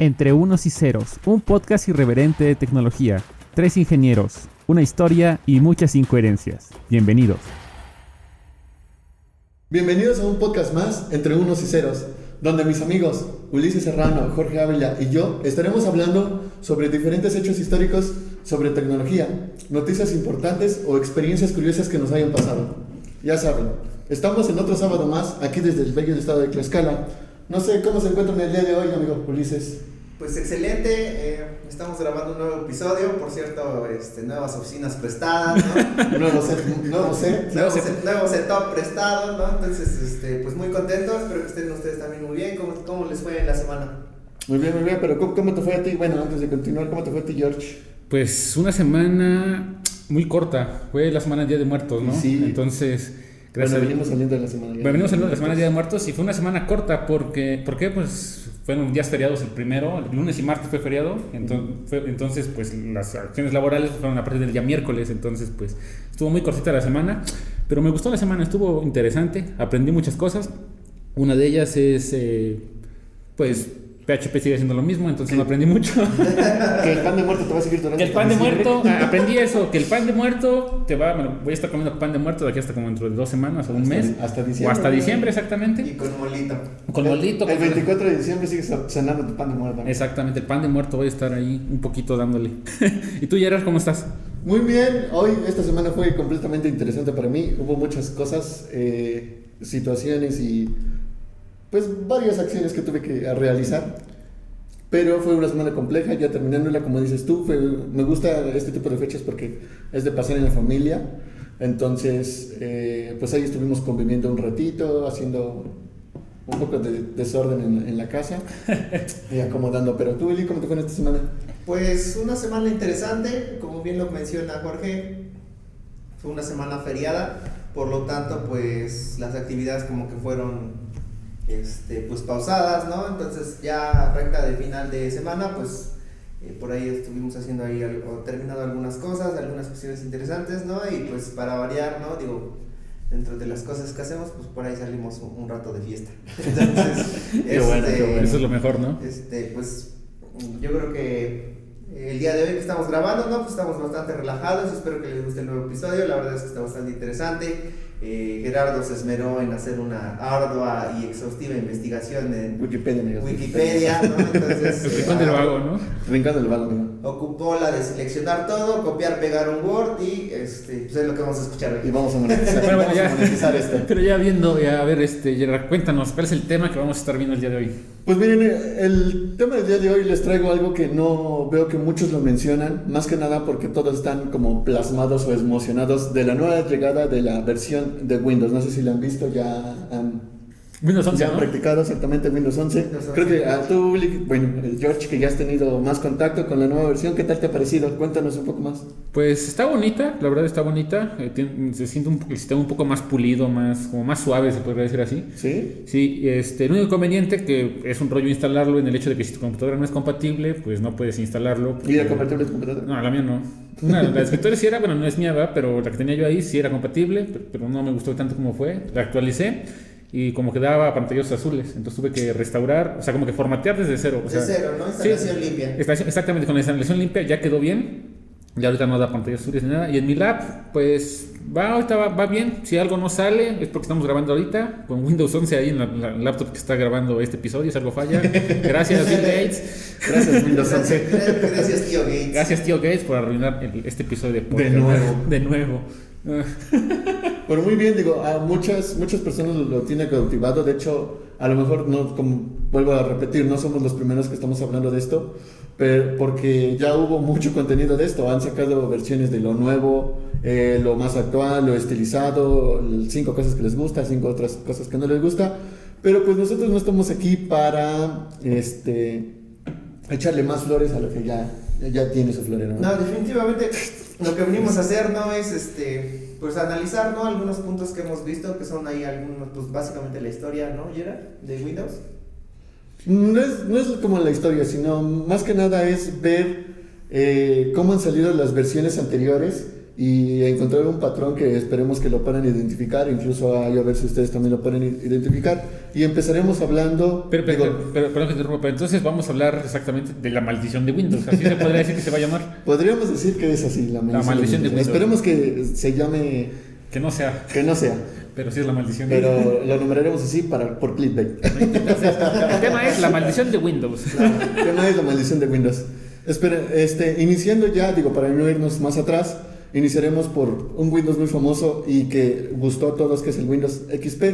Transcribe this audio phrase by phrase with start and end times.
[0.00, 3.22] Entre Unos y Ceros, un podcast irreverente de tecnología.
[3.54, 6.70] Tres ingenieros, una historia y muchas incoherencias.
[6.88, 7.36] Bienvenidos.
[9.68, 12.06] Bienvenidos a un podcast más, Entre Unos y Ceros,
[12.40, 18.14] donde mis amigos Ulises Serrano, Jorge Ávila y yo estaremos hablando sobre diferentes hechos históricos
[18.42, 22.74] sobre tecnología, noticias importantes o experiencias curiosas que nos hayan pasado.
[23.22, 23.66] Ya saben,
[24.08, 27.06] estamos en otro sábado más, aquí desde el bello estado de Tlaxcala.
[27.50, 29.80] No sé cómo se encuentran el día de hoy, amigo Ulises.
[30.20, 36.18] Pues excelente, eh, estamos grabando un nuevo episodio, por cierto, este, nuevas oficinas prestadas, ¿no?
[36.20, 37.52] nuevo set, nuevo set.
[37.52, 39.56] Nuevo, set, nuevo setup prestado, ¿no?
[39.56, 43.18] Entonces, este, pues muy contentos, espero que estén ustedes también muy bien, ¿cómo, cómo les
[43.18, 44.06] fue en la semana?
[44.46, 45.96] Muy bien, muy bien, pero ¿cómo, ¿cómo, te fue a ti?
[45.96, 47.78] Bueno, antes de continuar, ¿cómo te fue a ti, George?
[48.08, 52.14] Pues una semana muy corta, fue la semana del Día de Muertos, ¿no?
[52.14, 52.44] Sí.
[52.44, 53.12] Entonces...
[53.52, 54.72] Gracias bueno, venimos saliendo de la semana.
[54.74, 57.06] Bueno, venimos saliendo de la semana del Día de Muertos y fue una semana corta
[57.06, 57.90] porque, ¿por qué?
[57.90, 62.48] Pues fueron días feriados el primero, el lunes y martes fue feriado, entonces, fue, entonces
[62.54, 65.76] pues las acciones laborales fueron a partir del día miércoles, entonces pues
[66.10, 67.22] estuvo muy cortita la semana,
[67.66, 70.50] pero me gustó la semana, estuvo interesante, aprendí muchas cosas,
[71.16, 72.60] una de ellas es eh,
[73.34, 73.70] pues
[74.06, 75.92] PHP sigue siendo lo mismo, entonces no aprendí mucho.
[76.82, 78.82] que el pan de muerto te va a seguir durante Que el pan de muerto,
[78.84, 81.98] ah, aprendí eso, que el pan de muerto te va, bueno, voy a estar comiendo
[81.98, 84.14] pan de muerto de aquí hasta como dentro de dos semanas o un hasta, mes.
[84.20, 84.66] Hasta diciembre.
[84.66, 85.82] O hasta diciembre, exactamente.
[85.82, 86.56] Y con molito.
[86.92, 87.44] Con molito.
[87.44, 89.82] El, el 24 de diciembre sigues cenando tu pan de muerto.
[89.86, 92.50] Exactamente, el pan de muerto voy a estar ahí un poquito dándole.
[93.20, 94.06] ¿Y tú, Gerard, cómo estás?
[94.44, 97.54] Muy bien, hoy, esta semana fue completamente interesante para mí.
[97.58, 100.74] Hubo muchas cosas, eh, situaciones y
[101.70, 103.98] pues varias acciones que tuve que realizar.
[104.90, 108.90] Pero fue una semana compleja, ya terminándola, como dices tú, fue, me gusta este tipo
[108.90, 109.60] de fechas porque
[109.92, 111.00] es de pasar en la familia.
[111.60, 115.64] Entonces, eh, pues ahí estuvimos conviviendo un ratito, haciendo
[116.46, 118.38] un poco de desorden en, en la casa
[119.30, 119.96] y acomodando.
[119.96, 121.20] Pero tú, Eli, ¿cómo te fue en esta semana?
[121.66, 125.26] Pues una semana interesante, como bien lo menciona Jorge,
[126.20, 127.40] fue una semana feriada,
[127.74, 130.89] por lo tanto, pues las actividades como que fueron
[131.52, 133.08] este, pues pausadas, ¿no?
[133.08, 135.92] Entonces ya recta de final de semana, pues
[136.42, 140.80] eh, por ahí estuvimos haciendo ahí, o terminado algunas cosas, algunas cuestiones interesantes, ¿no?
[140.90, 142.16] Y pues para variar, ¿no?
[142.16, 142.56] Digo,
[143.10, 146.10] dentro de las cosas que hacemos, pues por ahí salimos un, un rato de fiesta.
[146.38, 147.06] Entonces,
[147.46, 148.22] qué bueno, bueno.
[148.22, 148.98] eso es lo mejor, ¿no?
[149.02, 149.94] Este, pues
[150.60, 151.50] yo creo que
[151.94, 153.38] el día de hoy que estamos grabando, ¿no?
[153.40, 156.48] Pues estamos bastante relajados, espero que les guste el nuevo episodio, la verdad es que
[156.48, 157.89] está bastante interesante.
[158.02, 163.20] Eh, Gerardo se esmeró en hacer una ardua y exhaustiva investigación en Wikipedia.
[163.20, 164.18] Wikipedia ¿no?
[164.18, 165.80] Entonces, el rincón del vago, ¿no?
[166.08, 166.89] Rincón del vago, ¿no?
[167.02, 171.22] Ocupó la de seleccionar todo, copiar, pegar un Word y este, pues es lo que
[171.22, 171.88] vamos a escuchar hoy.
[171.88, 173.78] Y vamos a monetizar, Pero, bueno, vamos ya, a monetizar esto.
[173.88, 176.98] pero ya viendo, ya, a ver, este, Gerard, cuéntanos, ¿cuál es el tema que vamos
[176.98, 177.70] a estar viendo el día de hoy?
[178.04, 181.78] Pues miren, el tema del día de hoy les traigo algo que no veo que
[181.78, 186.34] muchos lo mencionan, más que nada porque todos están como plasmados o emocionados de la
[186.34, 188.52] nueva llegada de la versión de Windows.
[188.52, 190.39] No sé si la han visto, ya han,
[190.82, 191.38] Windows 11, ya han ¿no?
[191.40, 192.78] practicado exactamente Windows 11.
[192.84, 193.96] Windows 11, Creo que a tú,
[194.26, 194.48] bueno,
[194.78, 197.52] George, que ya has tenido más contacto con la nueva versión, ¿qué tal te ha
[197.52, 197.90] parecido?
[197.98, 198.84] Cuéntanos un poco más.
[199.12, 201.16] Pues está bonita, la verdad está bonita.
[201.18, 204.52] eh, tiene- se siente un, el sistema un poco más pulido, más, como más suave,
[204.52, 205.24] se podría decir así.
[205.36, 205.82] ¿Sí?
[205.86, 209.24] Sí, este, el único inconveniente que es un rollo instalarlo en el hecho de que
[209.24, 211.78] si tu computadora no es compatible, pues no puedes instalarlo.
[211.86, 212.86] ¿Y la porque- compatible tu computadora?
[212.86, 213.42] No, la mía no.
[213.82, 215.50] Una, la de escritorio sí era, bueno, no es mía, ¿verdad?
[215.54, 218.34] pero la que tenía yo ahí sí era compatible, pero, pero no me gustó tanto
[218.36, 218.78] como fue.
[218.94, 219.62] La actualicé
[220.12, 223.76] y como que daba pantallazos azules, entonces tuve que restaurar, o sea, como que formatear
[223.78, 224.22] desde cero.
[224.24, 224.86] O De sea, cero, ¿no?
[224.86, 225.76] sí, Instalación limpia.
[225.78, 228.18] Instalación- exactamente, con la instalación limpia ya quedó bien.
[228.56, 229.88] Ya ahorita no da pantallas azules ni nada.
[229.90, 232.54] Y en mi lab, pues va, ahorita va, va bien.
[232.64, 234.86] Si algo no sale, es porque estamos grabando ahorita.
[234.88, 237.92] Con Windows 11 ahí en la, la laptop que está grabando este episodio, si algo
[237.92, 238.20] falla.
[238.64, 239.96] Gracias, Bill Gates.
[240.06, 241.06] Gracias, Windows 11.
[241.12, 242.32] Gracias, gracias, tío Gates.
[242.32, 244.72] Gracias, tío Gates, por arruinar el- este episodio de podcast.
[244.74, 245.24] nuevo.
[245.28, 245.80] De nuevo.
[247.48, 250.62] Pero muy bien, digo, a muchas, muchas personas lo, lo tienen cautivado.
[250.62, 254.34] De hecho, a lo mejor, no, como vuelvo a repetir, no somos los primeros que
[254.34, 255.36] estamos hablando de esto,
[255.76, 258.30] pero porque ya hubo mucho contenido de esto.
[258.30, 263.62] Han sacado versiones de lo nuevo, eh, lo más actual, lo estilizado, cinco cosas que
[263.62, 265.56] les gusta, cinco otras cosas que no les gusta.
[266.02, 269.34] Pero pues nosotros no estamos aquí para este,
[270.10, 271.50] echarle más flores a lo que ya,
[271.90, 272.74] ya tiene su florero.
[272.74, 272.80] ¿no?
[272.80, 273.70] No, definitivamente
[274.22, 277.26] lo que venimos a hacer no es este pues analizar ¿no?
[277.26, 281.20] algunos puntos que hemos visto que son ahí algunos pues básicamente la historia ¿no Gerard?
[281.42, 281.92] de Windows
[283.06, 286.66] No es, no es como la historia, sino más que nada es ver
[287.10, 289.66] eh, cómo han salido las versiones anteriores
[290.00, 294.06] y encontrar un patrón que esperemos que lo puedan identificar, incluso a, a ver si
[294.06, 295.62] ustedes también lo pueden identificar.
[295.92, 297.28] Y empezaremos hablando...
[297.30, 300.92] Pero, pero, digo, pero, pero, pero entonces vamos a hablar exactamente de la maldición de
[300.92, 301.28] Windows.
[301.28, 302.62] Así se podría decir que se va a llamar.
[302.64, 304.86] podríamos decir que es así, la maldición, maldición de Windows.
[304.86, 306.48] Esperemos que se llame,
[306.90, 307.94] Que no sea, que no sea,
[308.34, 311.44] pero sí es la maldición de pero lo nombraremos así para, por clickbait.
[311.60, 312.14] Entonces,
[312.54, 314.00] el tema es la maldición de Windows.
[314.56, 315.84] ¿Qué más es la maldición de Windows?
[316.26, 319.36] Espera, este, iniciando ya, digo, para no irnos más atrás,
[319.74, 323.82] iniciaremos por un Windows muy famoso y que gustó a todos, que es el Windows
[323.90, 324.24] XP.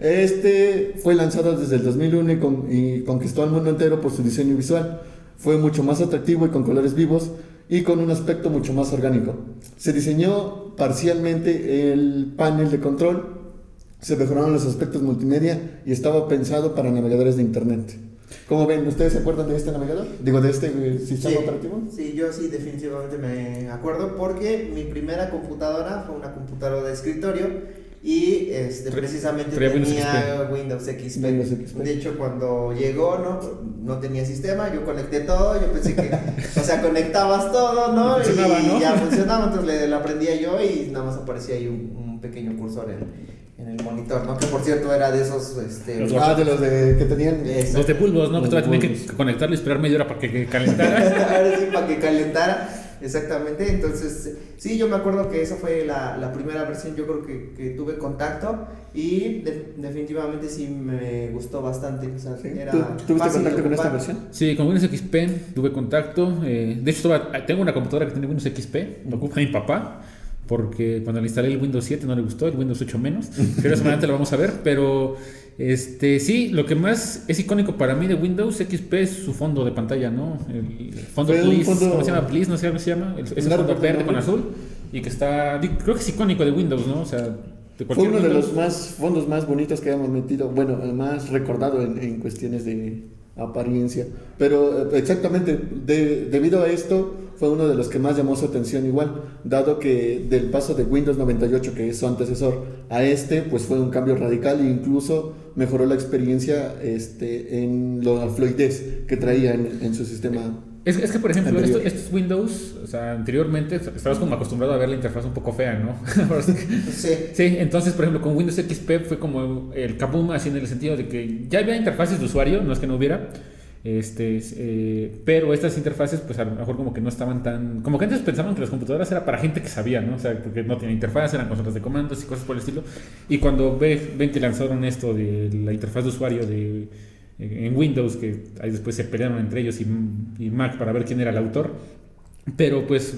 [0.00, 4.22] Este fue lanzado desde el 2001 y, con- y conquistó al mundo entero por su
[4.22, 5.02] diseño visual.
[5.36, 7.30] Fue mucho más atractivo y con colores vivos
[7.68, 9.34] y con un aspecto mucho más orgánico.
[9.76, 13.36] Se diseñó parcialmente el panel de control,
[14.00, 17.96] se mejoraron los aspectos multimedia y estaba pensado para navegadores de internet.
[18.48, 18.86] ¿Cómo ven?
[18.86, 20.06] ¿Ustedes se acuerdan de este navegador?
[20.22, 20.68] Digo, de este
[21.06, 21.82] sistema Sí, operativo.
[21.94, 27.46] sí, yo sí definitivamente me acuerdo porque mi primera computadora fue una computadora de escritorio
[28.02, 31.22] y este, precisamente tenía Windows XP.
[31.22, 31.76] Windows XP.
[31.78, 33.40] De hecho, cuando llegó, ¿no?
[33.82, 36.10] no tenía sistema, yo conecté todo, yo pensé que,
[36.58, 38.18] o sea, conectabas todo, ¿no?
[38.18, 38.80] Y funcionaba, y ¿no?
[38.80, 42.56] ya funcionaba, entonces le, lo aprendía yo y nada más aparecía ahí un, un pequeño
[42.56, 44.36] cursor en, en el monitor, ¿no?
[44.38, 46.00] Que por cierto era de esos, este...
[46.00, 47.46] Los Ah, de los de, que tenían.
[47.46, 47.78] Exacto.
[47.78, 48.42] Los de bulbos, ¿no?
[48.42, 49.10] Que todavía tenía bulbos.
[49.10, 51.36] que conectarlo y esperar media hora para que, que calentara.
[51.36, 52.76] Ahora sí, para que calentara.
[53.02, 53.66] Exactamente.
[53.66, 57.52] Entonces, sí, yo me acuerdo que esa fue la, la primera versión, yo creo que,
[57.56, 62.08] que tuve contacto y de- definitivamente sí me gustó bastante.
[62.14, 62.48] O sea, ¿Sí?
[62.54, 64.18] era ¿Tú, ¿Tuviste fácil contacto con esta versión?
[64.32, 66.40] Sí, con Windows XP tuve contacto.
[66.44, 67.10] eh, de hecho,
[67.46, 70.02] tengo una computadora que tiene Windows XP, lo ocupa mi papá,
[70.50, 73.28] porque cuando le instalé el Windows 7 no le gustó, el Windows 8 menos.
[73.62, 74.50] Pero adelante lo vamos a ver.
[74.64, 75.14] Pero
[75.58, 79.64] este sí, lo que más es icónico para mí de Windows XP es su fondo
[79.64, 80.38] de pantalla, ¿no?
[80.52, 82.26] El fondo Please, fondo- ¿cómo se llama?
[82.26, 83.14] Please, no sé cómo se llama.
[83.16, 84.42] El- Ese fondo verde, con azul
[84.92, 87.02] y que está, creo que es icónico de Windows, ¿no?
[87.02, 87.22] O sea,
[87.78, 88.46] de Fue uno de Windows.
[88.48, 93.04] los más fondos más bonitos que hemos metido, bueno, más recordado en, en cuestiones de
[93.36, 94.04] apariencia.
[94.36, 95.56] Pero eh, exactamente,
[95.86, 99.78] de- debido a esto, fue uno de los que más llamó su atención igual, dado
[99.78, 103.88] que del paso de Windows 98, que es su antecesor, a este, pues fue un
[103.88, 109.94] cambio radical e incluso mejoró la experiencia este, en la fluidez que traía en, en
[109.94, 110.62] su sistema.
[110.84, 114.76] Es, es que, por ejemplo, estos, estos Windows, o sea, anteriormente estabas como acostumbrado a
[114.76, 115.96] ver la interfaz un poco fea, ¿no?
[116.92, 117.08] Sí.
[117.32, 120.94] sí, entonces, por ejemplo, con Windows XP fue como el kaboom, así en el sentido
[120.94, 123.30] de que ya había interfaces de usuario, no es que no hubiera,
[123.82, 127.80] este, eh, pero estas interfaces, pues a lo mejor como que no estaban tan.
[127.82, 130.16] Como que antes pensaban que las computadoras era para gente que sabía, ¿no?
[130.16, 132.82] O sea, porque no tenían interfaz, eran consolas de comandos y cosas por el estilo.
[133.28, 136.88] Y cuando ve- ven que lanzaron esto de la interfaz de usuario de
[137.38, 139.86] en Windows, que ahí después se pelearon entre ellos y,
[140.38, 141.72] y Mac para ver quién era el autor.
[142.56, 143.14] Pero pues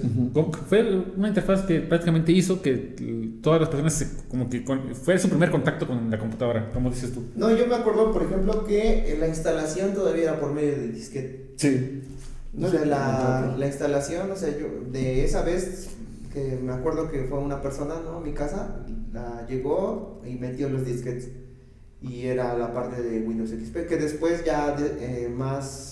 [0.69, 4.95] fue una interfaz que prácticamente hizo que eh, todas las personas se- como que con-
[4.95, 7.25] fue su primer contacto con la computadora, como dices tú.
[7.37, 11.53] No, yo me acuerdo, por ejemplo, que la instalación todavía era por medio de disquete.
[11.57, 12.03] Sí.
[12.61, 15.89] O sea, la, la instalación, o sea, yo de esa vez
[16.33, 18.17] que me acuerdo que fue una persona, ¿no?
[18.17, 21.29] A mi casa, la llegó y metió los disquetes.
[22.01, 25.92] Y era la parte de Windows XP, que después ya de- eh, más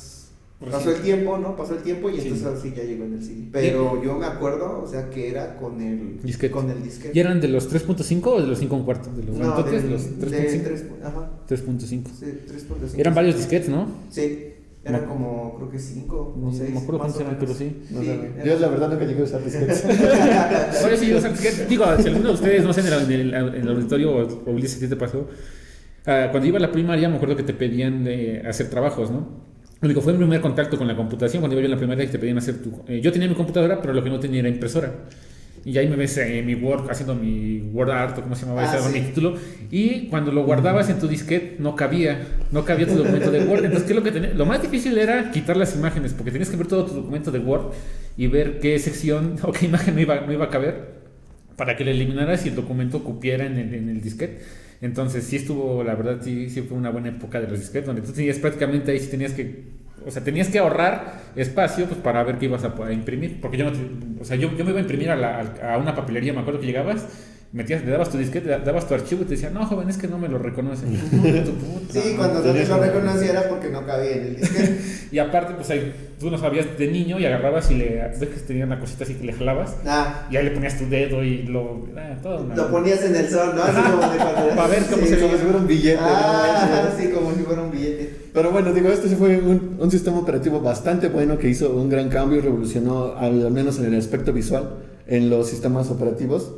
[0.71, 1.57] pasó el tiempo, ¿no?
[1.57, 2.29] Pasó el tiempo y Sí.
[2.29, 3.49] entonces así ya llegó en el CD.
[3.53, 6.53] Pero yo me acuerdo, o sea, que era con el Disquete.
[6.53, 7.13] Con el disquete.
[7.17, 9.11] ¿Y eran de los 3.5 o de los 5 un cuarto?
[9.11, 9.83] ¿De los no, grandotes?
[9.83, 10.63] de, de los de 3.5?
[10.65, 12.11] tres- ajá, 3.5.
[12.19, 12.99] sí, 3.5.
[12.99, 13.87] Eran varios disquetes, ¿no?
[14.11, 14.49] Sí,
[14.85, 15.09] eran No.
[15.09, 16.71] como, creo que 5 o No 6.
[16.73, 17.83] me acuerdo cuántos eran, pero sí.
[17.91, 19.85] No Sí, yo la verdad nunca llegué a usar disquetes.
[20.83, 23.35] Ahora sí, o sea, que- digo, si alguno de ustedes no sé en el, en
[23.35, 25.27] el- en el auditorio o, o Ulises, ¿qué te pasó?
[26.07, 29.49] Ah, cuando iba a la primaria, me acuerdo que te pedían eh, hacer trabajos, ¿no?
[29.83, 32.09] Digo, fue mi primer contacto con la computación cuando iba yo en la primaria y
[32.09, 32.83] te pedían hacer tu...
[32.87, 34.93] eh, yo tenía mi computadora, pero lo que no tenía era impresora.
[35.65, 38.71] Y ahí me ves en mi Word haciendo mi Word Art, o cómo se llamaba,
[38.71, 38.99] Ah, ese sí.
[38.99, 39.35] mi título.
[39.71, 43.65] Y cuando lo guardabas en tu disquete, no cabía, no cabía tu documento de Word.
[43.65, 44.33] Entonces, ¿qué es lo que tenía?
[44.35, 47.39] Lo más difícil era quitar las imágenes, porque tenías que ver todo tu documento de
[47.41, 47.73] Word
[48.17, 51.01] y ver qué sección o qué imagen no iba, no iba a caber
[51.57, 54.41] para que le eliminaras y el documento cupiera en el, en el disquete.
[54.81, 58.03] Entonces sí estuvo, la verdad, sí, sí fue una buena época de los disquetes, donde
[58.03, 59.65] tú tenías prácticamente ahí sí tenías que,
[60.07, 63.59] o sea, tenías que ahorrar espacio pues para ver qué ibas a, a imprimir, porque
[63.59, 65.95] yo no, te- o sea, yo, yo me iba a imprimir a, la- a una
[65.95, 67.07] papelería, me acuerdo que llegabas,
[67.53, 69.97] metías, le dabas tu disquete, le dabas tu archivo y te decían, no, joven, es
[69.97, 70.91] que no me lo reconocen.
[71.45, 74.79] Tu puta Sí, cuando no te lo reconociera porque no cabía en el disquete.
[75.13, 78.41] Y aparte, pues ahí, tú no sabías de niño y agarrabas y le, ves que
[78.47, 81.43] tenía una cosita así que le jalabas, Ah, y ahí le ponías tu dedo y
[81.43, 83.63] lo, ah, todo una- lo ponías en el sol, ¿no?
[83.65, 85.97] Así como de cuando Pa' ver cómo se Como si fuera un billete.
[86.01, 86.07] ¿no?
[86.09, 88.15] Ah, sí, como si fuera un billete.
[88.33, 91.89] Pero bueno, digo, este sí fue un, un sistema operativo bastante bueno que hizo un
[91.89, 94.77] gran cambio y revolucionó, al, al menos en el aspecto visual,
[95.09, 96.53] en los sistemas operativos.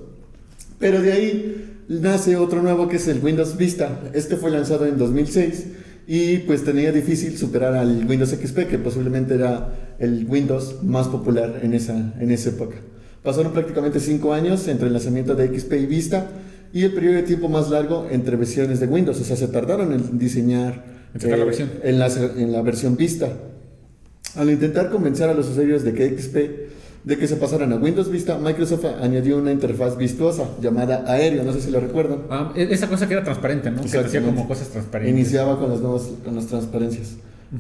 [0.82, 4.00] Pero de ahí nace otro nuevo que es el Windows Vista.
[4.14, 5.66] Este fue lanzado en 2006
[6.08, 11.60] y pues tenía difícil superar al Windows XP, que posiblemente era el Windows más popular
[11.62, 12.78] en esa, en esa época.
[13.22, 16.26] Pasaron prácticamente cinco años entre el lanzamiento de XP y Vista
[16.72, 19.20] y el periodo de tiempo más largo entre versiones de Windows.
[19.20, 20.84] O sea, se tardaron en diseñar
[21.16, 21.70] sacar la versión.
[21.84, 23.28] en la, en la versión Vista.
[24.34, 26.36] Al intentar convencer a los usuarios de que XP
[27.04, 31.52] de que se pasaran a Windows Vista, Microsoft añadió una interfaz vistosa llamada Aéreo, no
[31.52, 32.20] sé si lo recuerdan.
[32.30, 33.82] Ah, e- esa cosa que era transparente, ¿no?
[33.82, 35.12] Que hacía como cosas transparentes.
[35.18, 37.14] Iniciaba con las, nuevas, con las transparencias.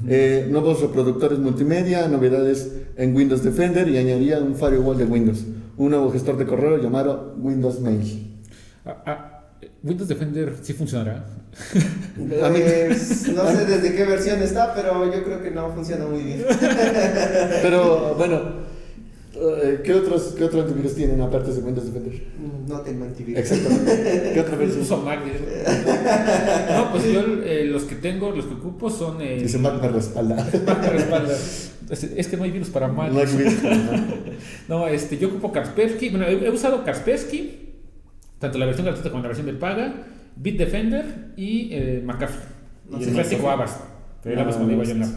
[0.08, 5.44] Eh, nuevos reproductores multimedia, novedades en Windows Defender y añadía un firewall de Windows.
[5.76, 8.30] Un nuevo gestor de correo llamado Windows Mail.
[8.86, 9.42] Ah, ah,
[9.82, 11.24] Windows Defender sí funcionará.
[12.42, 16.06] A mí- Pues, no sé desde qué versión está, pero yo creo que no funciona
[16.06, 16.44] muy bien.
[17.62, 18.40] Pero bueno,
[19.84, 22.22] ¿qué, otros, ¿qué otro antivirus tienen aparte de Windows Defender?
[22.68, 23.40] No tengo antivirus.
[23.40, 24.30] Exactamente.
[24.34, 24.82] ¿Qué otra versión?
[24.82, 25.20] Uso Mac.
[26.76, 29.20] No, pues yo eh, los que tengo, los que ocupo son.
[29.20, 30.36] Eh, Dice Mac me respalda.
[30.66, 31.34] Mac me respalda.
[31.90, 33.12] Es, es que no hay virus para Mac.
[33.12, 33.54] No hay virus.
[34.68, 36.08] No, este, yo ocupo Kaspersky.
[36.08, 37.74] Bueno, he, he usado Kaspersky,
[38.38, 40.06] tanto la versión gratuita como la versión de paga,
[40.36, 42.38] Bitdefender y eh, McAfee.
[42.88, 43.50] No y el clásico.
[43.50, 43.80] Avast.
[44.22, 45.14] Pero era Ah, más cuando iba la- Avast.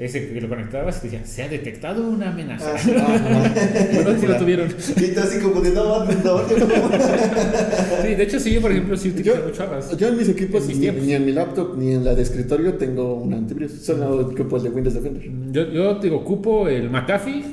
[0.00, 2.72] Ese que lo conectabas y te decía, se ha detectado una amenaza.
[2.96, 3.52] Ah,
[3.92, 4.68] Bueno, sí lo tuvieron.
[4.96, 6.40] Y tú así como de no, no, no.
[8.02, 9.96] Sí, de hecho, sí, yo, por ejemplo, sí utilizo Yo, mucho Avast.
[9.98, 12.22] yo en mis equipos, En mis ni, ni en mi laptop ni en la de
[12.22, 13.72] escritorio tengo un antivirus.
[13.72, 15.22] Solo el de Windows Defender.
[15.52, 17.44] Yo, yo digo, ocupo el McAfee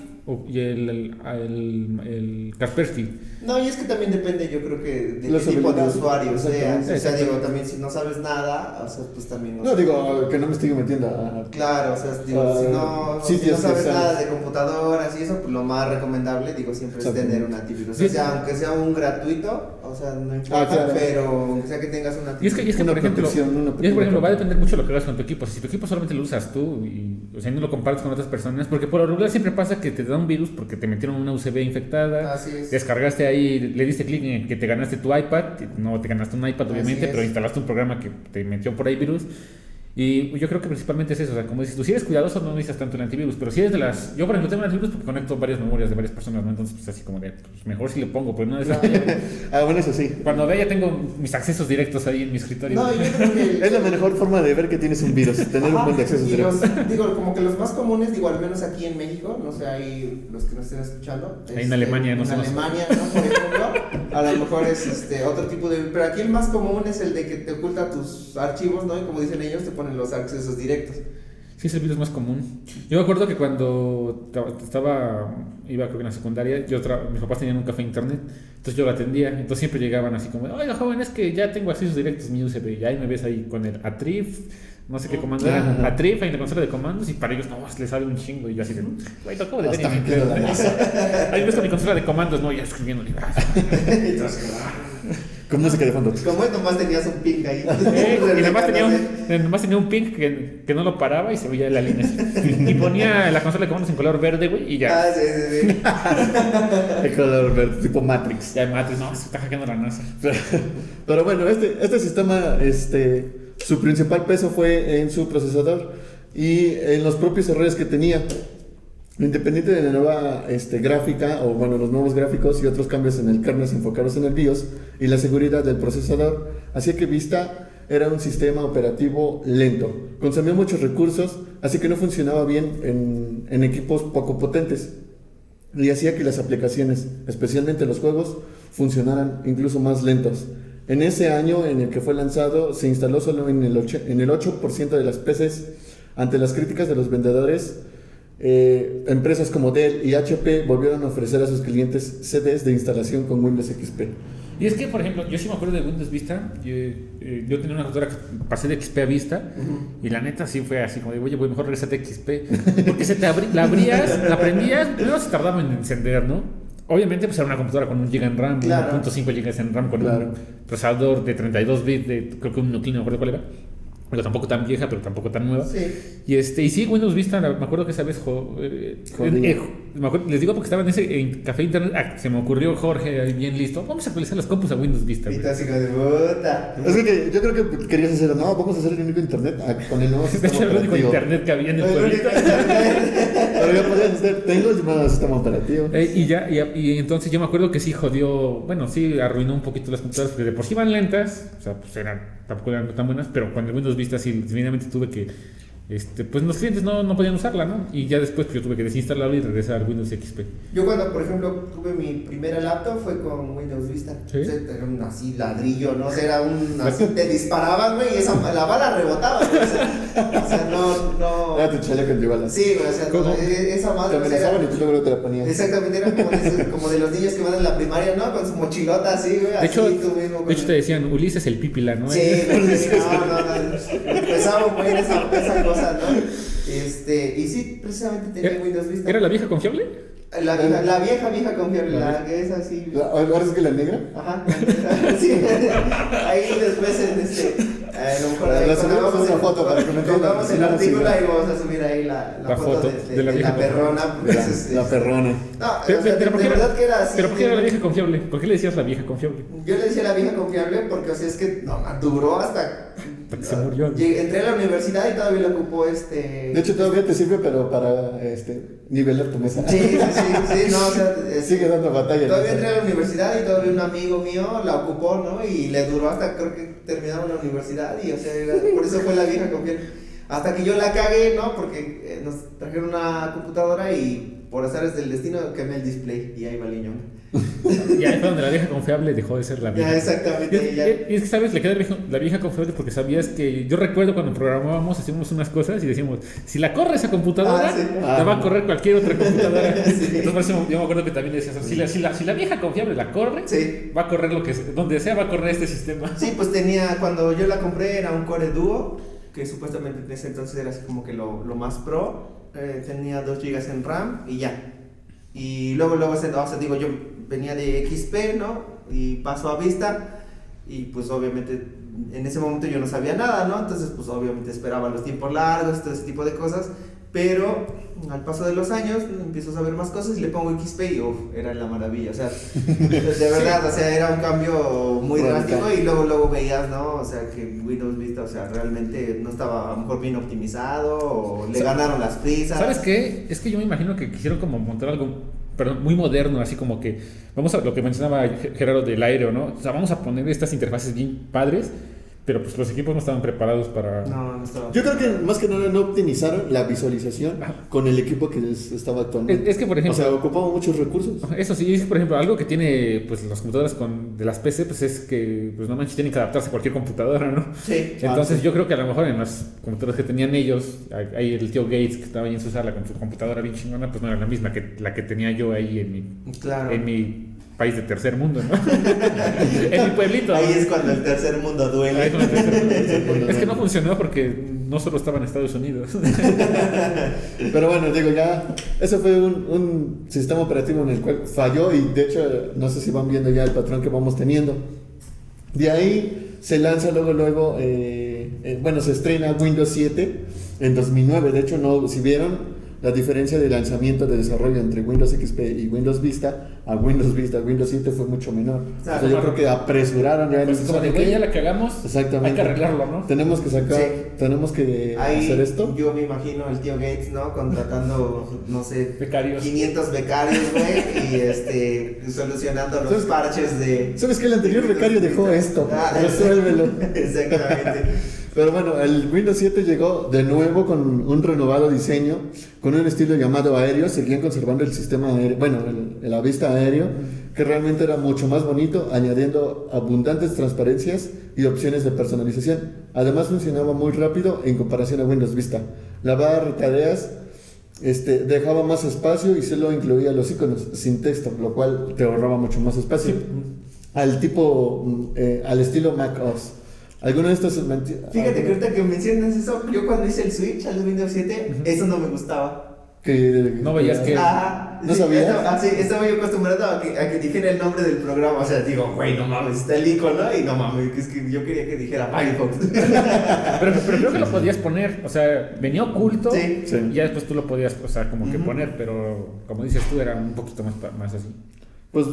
[0.47, 3.19] y el, el, el, el Kaspersky.
[3.43, 6.31] No, y es que también depende, yo creo que de qué tipo de usuario.
[6.31, 6.93] Exactamente.
[6.95, 9.63] O sea, digo, también si no sabes nada, o sea, pues también.
[9.63, 9.77] No, sé.
[9.77, 11.45] digo que no me estoy metiendo a.
[11.49, 15.49] Claro, o sea, digo, si no, si no sabes nada de computadoras y eso, pues
[15.49, 17.95] lo más recomendable, digo, siempre es tener un antivirus.
[17.95, 18.05] Sí.
[18.05, 20.93] O sea, aunque sea un gratuito, sea, no importa, Ah, claro.
[20.97, 23.23] pero aunque sea que tengas un Y es que, y es que Una por ejemplo,
[23.23, 25.15] protección, una y es, por ejemplo, va a depender mucho de lo que hagas con
[25.15, 25.45] tu equipo.
[25.45, 28.27] Si tu equipo solamente lo usas tú y o sea, no lo compartes con otras
[28.27, 31.15] personas, porque por lo regular siempre pasa que te da un virus porque te metieron
[31.19, 32.71] una USB infectada, Así es.
[32.71, 36.47] descargaste ahí, le diste clic en que te ganaste tu iPad, no te ganaste un
[36.47, 39.23] iPad obviamente, pero instalaste un programa que te metió por ahí virus.
[39.99, 42.39] Y yo creo que principalmente es eso, o sea, como dices tú, si eres cuidadoso
[42.39, 44.15] no necesitas tanto el antivirus, pero si eres de las...
[44.15, 46.51] Yo por ejemplo tengo un antivirus porque conecto varias memorias de varias personas, ¿no?
[46.51, 48.67] Entonces pues así como de, pues mejor si le pongo, pues no es...
[49.51, 50.09] Ah, bueno, eso sí.
[50.23, 52.79] Cuando vea ya tengo mis accesos directos ahí en mi escritorio.
[52.79, 53.57] No, yo creo que.
[53.67, 56.03] Es la mejor forma de ver que tienes un virus, tener un Ajá, buen de
[56.03, 56.61] accesos directos.
[56.61, 59.65] los- digo, como que los más comunes, digo, al menos aquí en México, no sé,
[59.65, 61.43] hay los que nos estén escuchando.
[61.55, 62.31] Ahí en Alemania, no En.
[62.31, 62.97] Alemania, ¿no?
[62.97, 65.77] Por ejemplo, a lo mejor es este, otro tipo de.
[65.91, 68.97] Pero aquí el más común es el de que te oculta tus archivos, ¿no?
[68.97, 70.97] Y como dicen ellos, te ponen los accesos directos.
[71.57, 72.61] Sí, es el virus más común.
[72.87, 74.29] Yo me acuerdo que cuando
[74.61, 75.33] estaba,
[75.67, 76.79] iba creo que en la secundaria, yo
[77.11, 78.19] mis papás tenían un café internet,
[78.57, 81.71] entonces yo lo atendía, entonces siempre llegaban así como, oiga joven, es que ya tengo
[81.71, 84.41] accesos directos mi USB, y ahí me ves ahí con el Atrif,
[84.87, 85.87] no sé qué comando era.
[85.87, 88.49] Atrif ahí en la consola de comandos, y para ellos no, les sale un chingo,
[88.49, 88.83] y yo así de,
[89.23, 91.29] güey, lo acabo de ver en me quedo la internet".
[91.33, 93.25] Ahí ves con mi consola de comandos, no, ya escribiendo libros.
[95.49, 96.13] Con música de fondo.
[96.25, 97.65] Como es, nomás tenías un ping ahí.
[97.97, 98.93] Eh, y además tenía, un,
[99.25, 102.17] además tenía un ping que, que no lo paraba y se veía la línea así.
[102.67, 105.03] Y ponía la consola de comandos en color verde, güey, y ya.
[105.03, 105.81] Ah, sí, sí, sí.
[107.07, 108.55] El color verde, tipo Matrix.
[108.55, 110.03] Ya Matrix, no, se está hackeando la NASA.
[110.21, 110.35] Pero,
[111.05, 115.93] pero bueno, este, este sistema, este, su principal peso fue en su procesador
[116.35, 118.21] y en los propios errores que tenía.
[119.19, 123.29] Independiente de la nueva este, gráfica, o bueno, los nuevos gráficos y otros cambios en
[123.29, 124.65] el kernel enfocados en el BIOS
[124.99, 130.81] y la seguridad del procesador, hacía que Vista era un sistema operativo lento, consumía muchos
[130.81, 134.93] recursos, así que no funcionaba bien en, en equipos poco potentes
[135.75, 138.37] y hacía que las aplicaciones, especialmente los juegos,
[138.71, 140.45] funcionaran incluso más lentos.
[140.87, 144.21] En ese año en el que fue lanzado, se instaló solo en el 8%, en
[144.21, 144.59] el 8
[144.91, 145.65] de las PCs.
[146.15, 147.81] Ante las críticas de los vendedores,
[148.39, 153.23] eh, empresas como Dell y HP volvieron a ofrecer a sus clientes CDs de instalación
[153.25, 154.01] con Windows XP.
[154.59, 156.51] Y es que, por ejemplo, yo sí me acuerdo de Windows Vista.
[156.63, 159.53] Yo, eh, yo tenía una computadora que pasé de XP a Vista.
[160.01, 162.85] Y la neta sí fue así como de, oye, voy mejor regresar de XP.
[162.87, 166.41] Porque se te abrí, la abrías, la prendías, primero se tardaba en encender, ¿no?
[166.87, 168.97] Obviamente, pues era una computadora con un GB en RAM, Claro.
[169.03, 170.25] 1.5 GB en RAM, con Claro.
[170.29, 170.33] un
[170.65, 173.43] procesador de 32 bits, de creo que un núcleo, no recuerdo cuál era.
[174.09, 175.65] Pero tampoco tan vieja, pero tampoco tan nueva.
[175.65, 175.79] Sí.
[176.25, 179.59] Y este, y sí, Windows Vista, me acuerdo que esa vez, jo- eh, eh,
[179.95, 182.73] me acuerdo- les digo porque estaba en ese en café internet, ah, se me ocurrió
[182.77, 185.29] Jorge ahí bien listo, vamos a actualizar las compus a Windows Vista.
[185.29, 186.75] Y así de puta.
[186.85, 189.75] Es que yo creo que querías hacer, no, vamos a hacer el único internet ah,
[189.89, 191.07] con el nuevo sistema hecho, el único operativo.
[191.13, 192.29] internet que había en el pueblito.
[193.59, 195.89] Pero ya podías hacer, tengo el nuevo sistema operativo.
[195.93, 199.53] Eh, y ya, y, y entonces yo me acuerdo que sí jodió, bueno, sí arruinó
[199.53, 202.71] un poquito las computadoras porque de por sí iban lentas, o sea, pues eran, tampoco
[202.71, 205.27] eran tan buenas, pero con el Windows Vista sí, definitivamente tuve que,
[205.89, 207.87] este, pues los clientes no, no podían usarla, ¿no?
[207.93, 210.41] Y ya después pues, yo tuve que desinstalarla y regresar al Windows XP.
[210.73, 214.13] Yo cuando, por ejemplo, tuve mi primera laptop fue con Windows Vista.
[214.29, 214.39] Sí.
[214.39, 216.07] O sea, era un así ladrillo, ¿no?
[216.07, 219.39] O sea, era un así, te disparaban, güey, y esa, la bala rebotaba.
[219.39, 221.57] O sea, o sea, no, no.
[221.59, 222.51] Era tu chaleco en igual.
[222.51, 223.23] Sí, güey, o sea, ¿Cómo?
[223.23, 224.17] no, e- esa Te madre.
[224.17, 225.47] o sea, amenazaban y tú luego te la ponías.
[225.47, 228.33] Exactamente, era como de, como de los niños que van en la primaria, ¿no?
[228.33, 229.51] Con su mochilota así, güey.
[229.51, 232.11] De así, hecho, tú mismo, de hecho te decían, Ulises el pípila, ¿no?
[232.11, 234.26] Sí, sí, no, no, no.
[234.37, 236.71] Empezaba muy en esa, esa cosa, ¿no?
[236.71, 239.09] Este, y sí, precisamente tenía ¿Era- Windows Vista.
[239.09, 239.85] ¿Era la vieja confiable?
[240.41, 242.87] La vieja, la vieja, vieja confiable, la que es así.
[242.93, 243.99] La- Ahora es que la negra.
[244.15, 244.45] Ajá,
[245.19, 245.31] sí.
[246.25, 247.55] Ahí después en este.
[247.99, 250.19] Eh, a lo mejor La- ahí subimos una foto para que me entiendan.
[250.31, 253.23] pongamos el artículo ahí vamos a subir ahí la, la, La foto, foto de, de
[253.23, 254.15] la vieja perrona.
[254.19, 255.29] porque La, es- la perrona.
[255.59, 257.13] No, Pero, o sea, de, pero ¿por de qué verdad era, que era así.
[257.15, 258.19] pero ¿por qué era la vieja confiable?
[258.19, 259.45] ¿Por qué le decías la vieja confiable?
[259.65, 262.83] Yo le decía la vieja confiable porque, o sea, es que no, duró hasta.
[263.41, 263.93] Se murió.
[263.93, 266.51] Llegué- entré a la universidad y todavía lo ocupó este.
[266.53, 269.63] De hecho, todavía te sirve, pero para este, nivelar tu mesa.
[269.67, 270.21] Sí, sí, sí,
[270.53, 272.25] sí, no, o sea, es- Sigue dando batalla.
[272.27, 275.43] Todavía entré a la universidad y todavía un amigo mío la ocupó, ¿no?
[275.45, 278.33] Y le duró hasta creo que terminaron la universidad y, o sea,
[278.75, 279.85] por eso fue la vieja confiable.
[280.29, 281.55] Hasta que yo la cagué, ¿no?
[281.55, 286.45] Porque eh, nos trajeron una computadora y por azares del destino quemé el display y
[286.45, 286.91] ahí valió.
[287.33, 289.89] Y ahí fue donde la vieja confiable dejó de ser la vieja.
[289.89, 291.53] Ya, Y exactamente, es, y es que, ¿sabes?
[291.53, 293.65] Le queda la vieja, la vieja confiable porque sabías que.
[293.67, 297.73] Yo recuerdo cuando programábamos, hacíamos unas cosas y decíamos: si la corre esa computadora, Ah,
[297.75, 297.85] sí.
[298.01, 299.75] la va a correr cualquier otra computadora.
[299.85, 300.09] Sí.
[300.23, 302.95] Entonces, yo me acuerdo que también decías: si la, si la, si la vieja confiable
[302.95, 303.91] la corre, Sí.
[303.95, 306.11] va a correr lo que sea, donde sea, va a correr este sistema.
[306.17, 309.01] Sí, pues tenía, cuando yo la compré era un Core Duo,
[309.33, 312.37] que supuestamente en ese entonces era así como que lo, lo más pro.
[312.55, 314.73] Eh, tenía 2 GB en RAM y ya.
[315.33, 316.87] Y luego, luego, o sea, digo, yo
[317.27, 318.61] venía de XP, ¿no?
[318.89, 320.23] Y paso a Vista.
[320.67, 321.65] Y pues obviamente
[322.11, 323.59] en ese momento yo no sabía nada, ¿no?
[323.59, 326.69] Entonces pues obviamente esperaba los tiempos largos, todo ese tipo de cosas.
[327.11, 327.65] Pero
[328.11, 330.99] al paso de los años empiezo a saber más cosas y le pongo XP y
[330.99, 332.11] uff, era la maravilla.
[332.11, 332.99] O sea, de
[333.31, 336.95] verdad, o sea, era un cambio muy drástico y luego luego veías, ¿no?
[336.95, 340.99] O sea, que Windows Vista, o sea, realmente no estaba a lo mejor bien optimizado
[340.99, 342.59] o le ganaron las prisas.
[342.59, 343.25] ¿Sabes qué?
[343.29, 346.79] Es que yo me imagino que quisieron como montar algo perdón, muy moderno, así como
[346.79, 346.99] que
[347.35, 349.53] vamos a lo que mencionaba Ge- Gerardo del aire, ¿no?
[349.57, 351.71] O sea, vamos a poner estas interfaces bien padres,
[352.27, 354.05] pero pues los equipos no estaban preparados para...
[354.05, 354.69] No, no estaba.
[354.73, 357.37] Yo creo que más que nada no optimizaron la visualización
[357.69, 359.43] con el equipo que les estaba actualmente.
[359.43, 361.13] Es- es que, por ejemplo- O sea, ocupaba muchos recursos.
[361.37, 364.65] Eso sí, es, por ejemplo, algo que tiene pues las computadoras con, de las PC,
[364.65, 367.45] pues es que pues no manches, tienen que adaptarse a cualquier computadora, ¿no?
[367.63, 367.93] Sí.
[368.01, 368.41] Entonces Ah, sí.
[368.43, 370.79] yo creo que a lo mejor en las computadoras que tenían ellos,
[371.15, 373.89] ahí el tío Gates que estaba ahí en su sala con su computadora bien chingona,
[373.89, 376.03] pues no era la misma que la que tenía yo ahí en mi,
[376.41, 376.71] Claro.
[376.71, 378.55] en mi país de tercer mundo, ¿no?
[379.71, 380.33] en mi pueblito.
[380.35, 382.11] Ahí es cuando el tercer mundo Ahí duele.
[382.11, 383.29] con el tercer mundo.
[383.29, 384.31] es que no funcionó porque
[384.69, 385.89] no solo estaba en Estados Unidos.
[387.51, 391.81] Pero bueno, digo, ya, ese fue un, un sistema operativo en el cual falló y
[391.93, 394.55] de hecho, no sé si van viendo ya el patrón que vamos teniendo.
[395.53, 400.19] De ahí se lanza luego, luego, eh, eh, bueno, se estrena Windows 7
[400.59, 401.31] en 2009.
[401.31, 405.67] De hecho, no, si vieron la diferencia de lanzamiento de desarrollo entre Windows XP y
[405.67, 408.61] Windows Vista a Windows Vista, Windows 7 fue mucho menor.
[408.81, 411.31] O sea, yo creo que apresuraron ya en Pues el como de, güey, ya la
[411.31, 412.27] cagamos, Exactamente.
[412.29, 413.03] hay que arreglarlo, ¿no?
[413.07, 413.83] Tenemos que sacar, Sí.
[414.19, 415.73] tenemos que Ahí hacer esto.
[415.77, 417.33] yo me imagino al tío Gates, ¿no?
[417.33, 419.41] Contratando, no sé, Becarios.
[419.43, 423.93] 500 becarios, güey, y este, solucionando los ¿Sabes- parches de...
[423.95, 425.69] ¿Sabes que el anterior becario dejó esto?
[425.71, 426.65] Ah, Resuélvelo.
[426.95, 427.91] Exactamente.
[428.37, 432.17] Pero bueno, el Windows 7 llegó de nuevo con un renovado diseño,
[432.61, 436.85] con un estilo llamado aéreo, seguían conservando el sistema aéreo, bueno, el, la vista aéreo,
[437.33, 442.59] que realmente era mucho más bonito, añadiendo abundantes transparencias y opciones de personalización.
[442.93, 445.59] Además funcionaba muy rápido en comparación a Windows Vista.
[446.03, 447.09] La barra de tareas
[447.81, 452.37] este, dejaba más espacio y solo incluía los iconos sin texto, lo cual te ahorraba
[452.37, 453.15] mucho más espacio.
[453.95, 456.51] Al tipo, mm, eh, al estilo Mac OS.
[457.01, 457.53] ¿Alguno de estos?
[457.55, 461.53] Fíjate que alguno- ahorita que mencionas eso, yo cuando hice el switch al Windows 7,
[461.65, 462.63] eso no me gustaba.
[463.03, 465.27] Que, No veías que- Ah, ¿No sí, sabías?
[465.27, 468.39] Estaba, ah, sí, estaba yo acostumbrado a que, a que dijera el nombre del programa.
[468.39, 471.31] O sea, digo, güey, no mames, está el icono y no mames, que es que
[471.31, 472.57] yo quería que dijera Firefox.
[473.59, 476.63] Pero, pero creo que lo podías poner, o sea, venía oculto Sí.
[476.65, 476.89] Sí.
[476.91, 478.45] y ya después tú lo podías, o sea, como que Ujú.
[478.45, 481.27] poner, pero como dices tú, era un poquito más, más así.
[481.91, 482.05] Pues,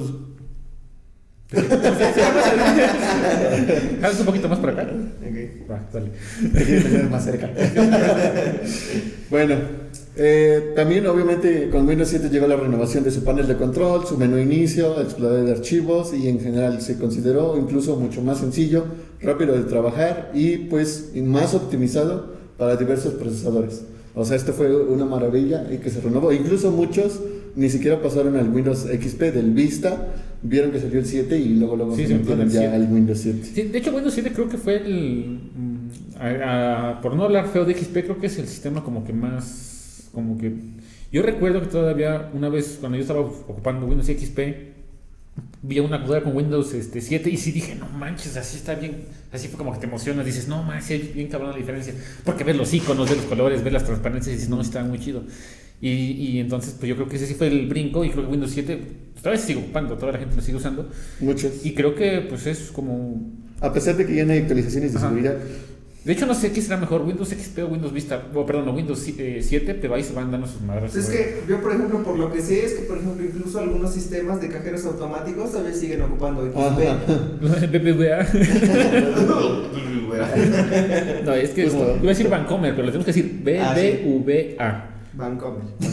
[4.00, 4.82] ¿Jalas un poquito más por acá?
[4.82, 5.70] Ok.
[5.70, 6.10] Va, dale.
[6.52, 7.50] te quiero tener más cerca.
[9.30, 9.54] bueno,
[10.16, 14.16] eh, también obviamente con Windows 7 llegó la renovación de su panel de control, su
[14.16, 18.84] menú inicio, explorador de archivos y en general se consideró incluso mucho más sencillo,
[19.20, 23.82] rápido de trabajar y pues más optimizado para diversos procesadores.
[24.14, 26.32] O sea, esto fue una maravilla y que se renovó.
[26.32, 27.20] Incluso muchos
[27.56, 30.08] ni siquiera pasaron al Windows XP del Vista,
[30.42, 33.48] vieron que salió el 7 y luego luego Sí, se metieron ya al Windows 7.
[33.54, 35.38] Sí, de hecho, Windows 7 creo que fue el.
[35.54, 35.88] mm,
[36.20, 39.12] a- a- por no hablar feo de XP, creo que es el sistema como que
[39.12, 40.08] más.
[40.12, 40.52] Como que.
[41.12, 44.74] Yo recuerdo que todavía una vez, cuando yo estaba ocupando Windows XP,
[45.62, 49.04] vi una computadora con Windows este, 7 y sí dije, no manches, así está bien.
[49.32, 51.94] Así fue como que te emocionas, dices, no manches, es bien cabrón la diferencia.
[52.24, 54.98] Porque ves los iconos, ves los colores, ves las transparencias y dices, no, está muy
[55.00, 55.22] chido.
[55.80, 58.30] Y, y entonces, pues yo creo que ese sí fue el brinco y creo que
[58.30, 58.80] Windows 7
[59.20, 60.88] todavía se sigue ocupando, toda la gente lo sigue usando.
[61.20, 61.64] Muchos.
[61.66, 63.20] Y creo que pues es como
[63.60, 65.08] A pesar de que ya no hay actualizaciones de Ajá.
[65.08, 65.36] seguridad,
[66.04, 68.98] De hecho, no sé qué será mejor, Windows XP o Windows Vista, o perdón, Windows
[68.98, 70.92] si- eh, 7, pero ahí se van dando sus madres.
[70.92, 73.58] Pues es que yo, por ejemplo, por lo que sé, es que, por ejemplo, incluso
[73.58, 76.42] algunos sistemas de cajeros automáticos todavía siguen ocupando.
[76.46, 77.40] XP.
[77.72, 78.26] BBVA.
[81.24, 83.74] no, es que como- iba a decir Vancomer, pero le tenemos que decir Ah.
[83.74, 84.90] BBVA.
[85.16, 85.62] Vancomer.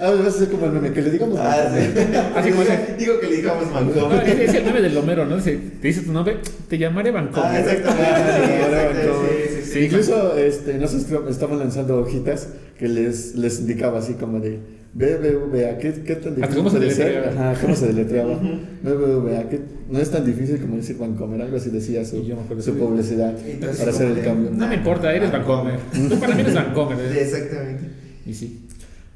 [0.00, 1.38] Ah, vas a ser como el meme, que le digamos.
[1.40, 1.88] Ah, sí.
[2.36, 2.62] Así como.
[2.98, 4.28] Digo que le digamos No, Vancomer.
[4.28, 5.36] es, es el meme del Homero, ¿no?
[5.36, 7.60] Dice, te dice tu nombre, te llamaré Ah, Vancomer.
[7.60, 8.04] exactamente.
[8.10, 9.78] Ah, sí, sí, sí, sí.
[9.86, 10.98] Incluso este, no sé,
[11.30, 14.58] estaban lanzando hojitas que les, les indicaba así como de
[14.94, 17.28] BBVA, ¿qué, qué tan difícil cómo se deletreaba.
[17.28, 18.40] Ajá, ¿cómo se deletreaba?
[18.82, 22.24] BBVA, que no es tan difícil como decir Vancomer, algo así decía su,
[22.60, 24.50] su publicidad Entonces, para hacer el cambio.
[24.52, 25.78] No me importa, eres Vancomer.
[26.08, 26.98] Tú para mí eres Vancomer.
[26.98, 27.22] Sí, ¿eh?
[27.22, 27.84] Exactamente.
[28.26, 28.66] Y sí.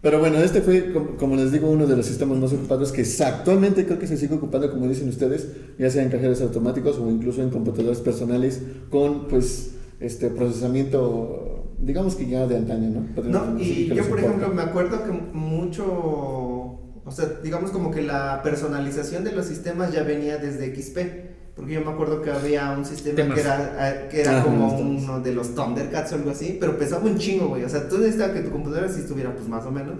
[0.03, 3.05] Pero bueno, este fue, como, como les digo, uno de los sistemas más ocupados que
[3.23, 7.11] actualmente creo que se sigue ocupando, como dicen ustedes, ya sea en cajeros automáticos o
[7.11, 13.15] incluso en computadoras personales con, pues, este procesamiento, digamos que ya de antaño, ¿no?
[13.15, 14.27] Podríamos No, y yo, por soporta.
[14.27, 19.93] ejemplo, me acuerdo que mucho, o sea, digamos como que la personalización de los sistemas
[19.93, 20.99] ya venía desde XP.
[21.57, 23.35] Porque yo me acuerdo que había un sistema Temas.
[23.35, 26.79] que era, eh, que era Ah, como uno de los Thundercats o algo así, pero
[26.79, 27.65] pesaba un chingo, güey.
[27.65, 29.97] O sea, tú necesitabas que tu computadora sí estuviera, pues más o menos.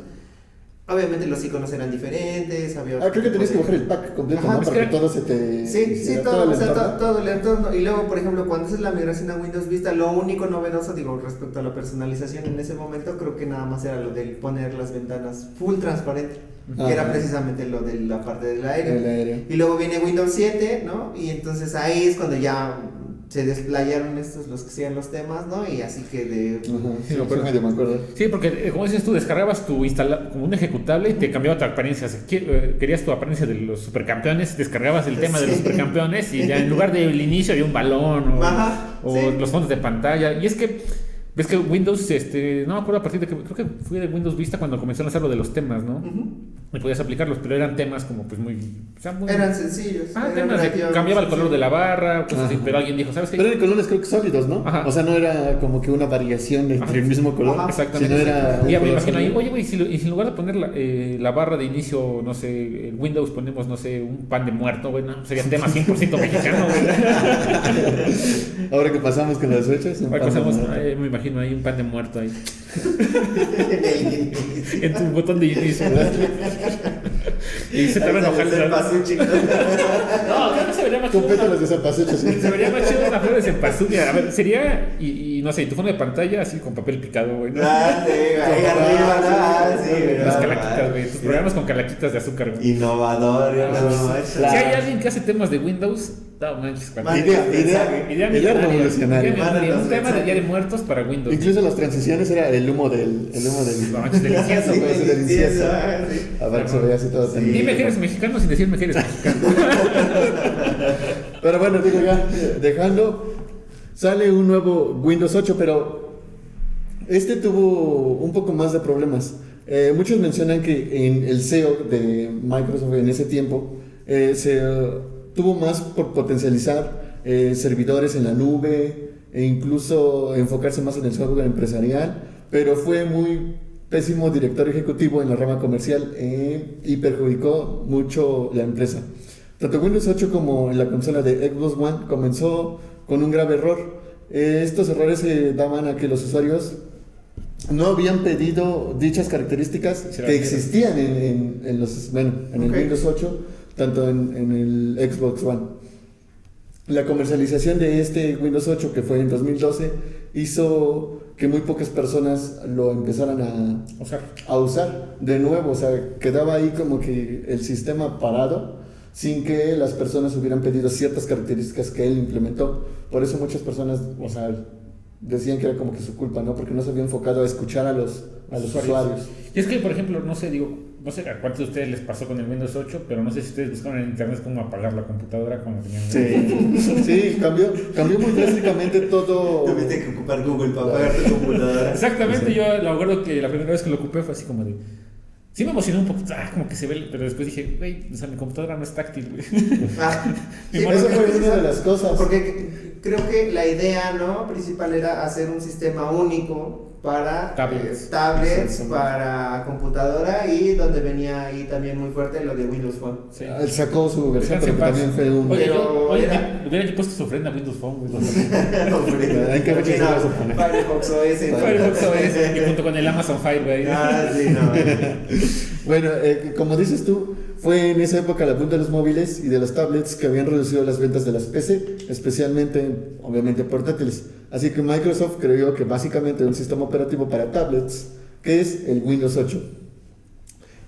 [0.91, 2.97] Obviamente los iconos eran diferentes, había.
[2.97, 4.63] Ah, creo que tenías que bajar el pack completo, Ajá, ¿no?
[4.63, 5.67] es Para que que- todo se te...
[5.67, 6.91] Sí, sí, todo, el o sea, entorno.
[6.93, 7.75] to- todo el entorno.
[7.75, 11.21] Y luego, por ejemplo, cuando haces la migración a Windows Vista, lo único novedoso, digo,
[11.23, 14.75] respecto a la personalización en ese momento, creo que nada más era lo de poner
[14.75, 16.37] las ventanas full transparente,
[16.77, 19.45] que era precisamente lo de la parte del El aire.
[19.49, 21.13] Y luego viene Windows 7, ¿no?
[21.17, 22.77] Y entonces ahí es cuando ya
[23.31, 25.65] se desplayaron estos, los que hacían los temas, ¿no?
[25.67, 26.57] Y así que de...
[26.59, 27.45] Ajá, Sí, sí, me acuerdo.
[27.45, 28.01] medio me acuerdo.
[28.17, 31.57] Sí, porque eh, como dices tú, descargabas tu instala como un ejecutable y te cambiaba
[31.57, 32.09] tu apariencia.
[32.09, 35.57] O sea, qui- eh, querías tu apariencia de los supercampeones, descargabas el tema de los
[35.59, 39.21] supercampeones y ya en lugar del inicio había un balón o, Ajá, o sí.
[39.39, 40.33] los fondos de pantalla.
[40.33, 40.83] Y es que
[41.35, 44.07] ves que Windows, este, no me acuerdo a partir de que creo que fue de
[44.09, 45.97] Windows Vista cuando comenzó a lanzar lo de los temas, ¿no?
[45.97, 46.29] Ujú.
[46.73, 48.55] Y podías aplicarlos, pero eran temas como pues muy,
[48.97, 50.05] o sea, muy Eran sencillos.
[50.15, 53.13] ah, eran temas de cambiaba el color de la barra, cosas así, pero alguien dijo,
[53.13, 53.37] ¿sabes qué?
[53.39, 54.63] Pero eran colores creo que sólidos, ¿no?
[54.65, 54.85] Ajá.
[54.87, 56.95] O sea, no era como que una variación entre Ajá.
[56.95, 57.69] el mismo color, Ajá.
[57.71, 58.17] Exactamente.
[58.19, 58.61] sino era...
[58.63, 60.33] un Y ya me imagino ahí, oye, güey, si, lo- y si en lugar de
[60.35, 64.27] poner la, eh, la barra de inicio, no sé, en Windows ponemos, no sé, un
[64.29, 66.81] pan de muerto, güey, no, sería tema 100% mexicano, güey.
[68.73, 70.01] Ahora que pasamos con las fechas...
[70.03, 72.31] Ahora pasamos, eh, me imagino ahí un pan de muerto ahí,
[74.83, 75.87] en tu botón de inicio.
[77.73, 78.47] y se te va a enojar.
[78.47, 78.53] ¿no?
[80.53, 81.27] creo que se vería más chido.
[81.27, 82.21] pétalos de zapacechos.
[82.21, 84.01] Se vería más chido una flor de cempasúchil.
[84.01, 87.37] A ver, sería, y, y no sé, tu fondo de pantalla así con papel picado,
[87.37, 87.53] güey.
[87.53, 87.63] ¿no?
[87.65, 89.21] Ah, sí, ahí arriba.
[89.23, 91.09] Ah, sí, güey, Las calaquitas, güey.
[91.09, 92.71] Tus programas con calaquitas de azúcar, güey.
[92.71, 93.91] Innovador, no
[94.25, 94.53] Si manches.
[94.53, 97.27] hay alguien que hace temas de Windows, no manches, cuando- Vale.
[97.27, 99.31] Idea, idea, Idea idea revolucionaria.
[99.31, 99.77] Idea millonaria.
[99.77, 100.23] Un tema de.
[100.25, 101.35] Día de Muertos para Windows.
[101.35, 103.29] Incluso las transiciones era el humo del...
[103.35, 103.93] El humo del...
[103.93, 104.95] No manches, delicioso, güey.
[104.95, 105.65] sí, delicioso.
[106.11, 106.21] sí.
[106.41, 109.37] A ver, se veía así todo Dime que eres mexicano sin decirme que eres mexicano.
[111.43, 112.27] Pero bueno, digo ya,
[112.61, 113.35] dejando,
[113.95, 116.21] sale un nuevo Windows 8, pero
[117.09, 119.35] este tuvo un poco más de problemas.
[119.67, 123.77] Eh, muchos mencionan que en el SEO de Microsoft en ese tiempo
[124.07, 124.61] eh, se
[125.35, 131.13] tuvo más por potencializar eh, servidores en la nube e incluso enfocarse más en el
[131.13, 133.57] software empresarial, pero fue muy
[133.89, 139.01] pésimo director ejecutivo en la rama comercial eh, y perjudicó mucho la empresa.
[139.59, 144.01] Tanto Windows 8 como la consola de Xbox One comenzó con un grave error.
[144.31, 146.75] Eh, estos errores se daban a que los usuarios
[147.71, 152.77] no habían pedido dichas características que existían en, en- en los, bueno, en el Ok.
[152.77, 153.39] Windows 8,
[153.81, 155.61] tanto en, en el Xbox One.
[156.87, 159.91] La comercialización de este Windows 8, que fue en 2012,
[160.35, 166.19] hizo que muy pocas personas lo empezaran a, sea, a usar de nuevo, o sea,
[166.19, 168.81] quedaba ahí como que el sistema parado
[169.15, 172.87] sin que las personas hubieran pedido ciertas características que él implementó.
[173.11, 174.55] Por eso muchas personas, o sea,
[175.23, 176.55] decían que era como que su culpa, ¿no?
[176.55, 179.27] Porque no se había enfocado a escuchar a los, a los usuarios.
[179.55, 182.01] Y es que, por ejemplo, no sé, digo, no sé a cuántos de ustedes les
[182.01, 184.93] pasó con el Windows 8, pero no sé si ustedes buscaron en internet cómo apagar
[184.93, 186.03] la computadora cuando tenían.
[186.11, 189.65] Sí, sí, cambió, cambió muy drásticamente todo.
[189.65, 191.93] Tuviste que ocupar Google para apagar tu computadora.
[191.93, 194.77] Exactamente, yo lo acuerdo que la primera vez que lo ocupé fue así como de.
[195.53, 198.17] Sí me emocionó un poquito, ah, como que se ve, pero después dije, güey, o
[198.17, 199.45] sea, mi computadora no es táctil, güey.
[199.99, 200.25] Ah,
[200.73, 202.13] sí, Eso fue una de las cosas.
[202.17, 204.47] Porque creo que la idea ¿no?
[204.49, 208.03] principal era hacer un sistema único para Tablets.
[208.03, 213.21] eh, tablets, para computadora y donde venía ahí también muy fuerte lo de Windows Phone.
[213.31, 213.45] Sí.
[213.45, 215.51] Él sacó su versión, pero también fue un.
[215.51, 217.97] Oye, Pero oye, era- le hubiera yo puesto su ofrenda a Windows Phone,
[219.51, 219.99] Hay que ver qué
[220.39, 220.57] poner.
[220.57, 221.51] Firefox OS.
[221.53, 221.59] ¿no?
[221.59, 223.87] Firefox OS, y junto con el Amazon Fire, güey.
[223.89, 224.71] Ah, sí, no.
[225.87, 229.49] Bueno, eh, como dices tú, fue en esa época la punta de los móviles y
[229.49, 234.25] de las tablets que habían reducido las ventas de las PC, especialmente, obviamente, portátiles.
[234.51, 238.09] Así que Microsoft creyó que básicamente un sistema operativo para tablets,
[238.43, 239.63] que es el Windows 8,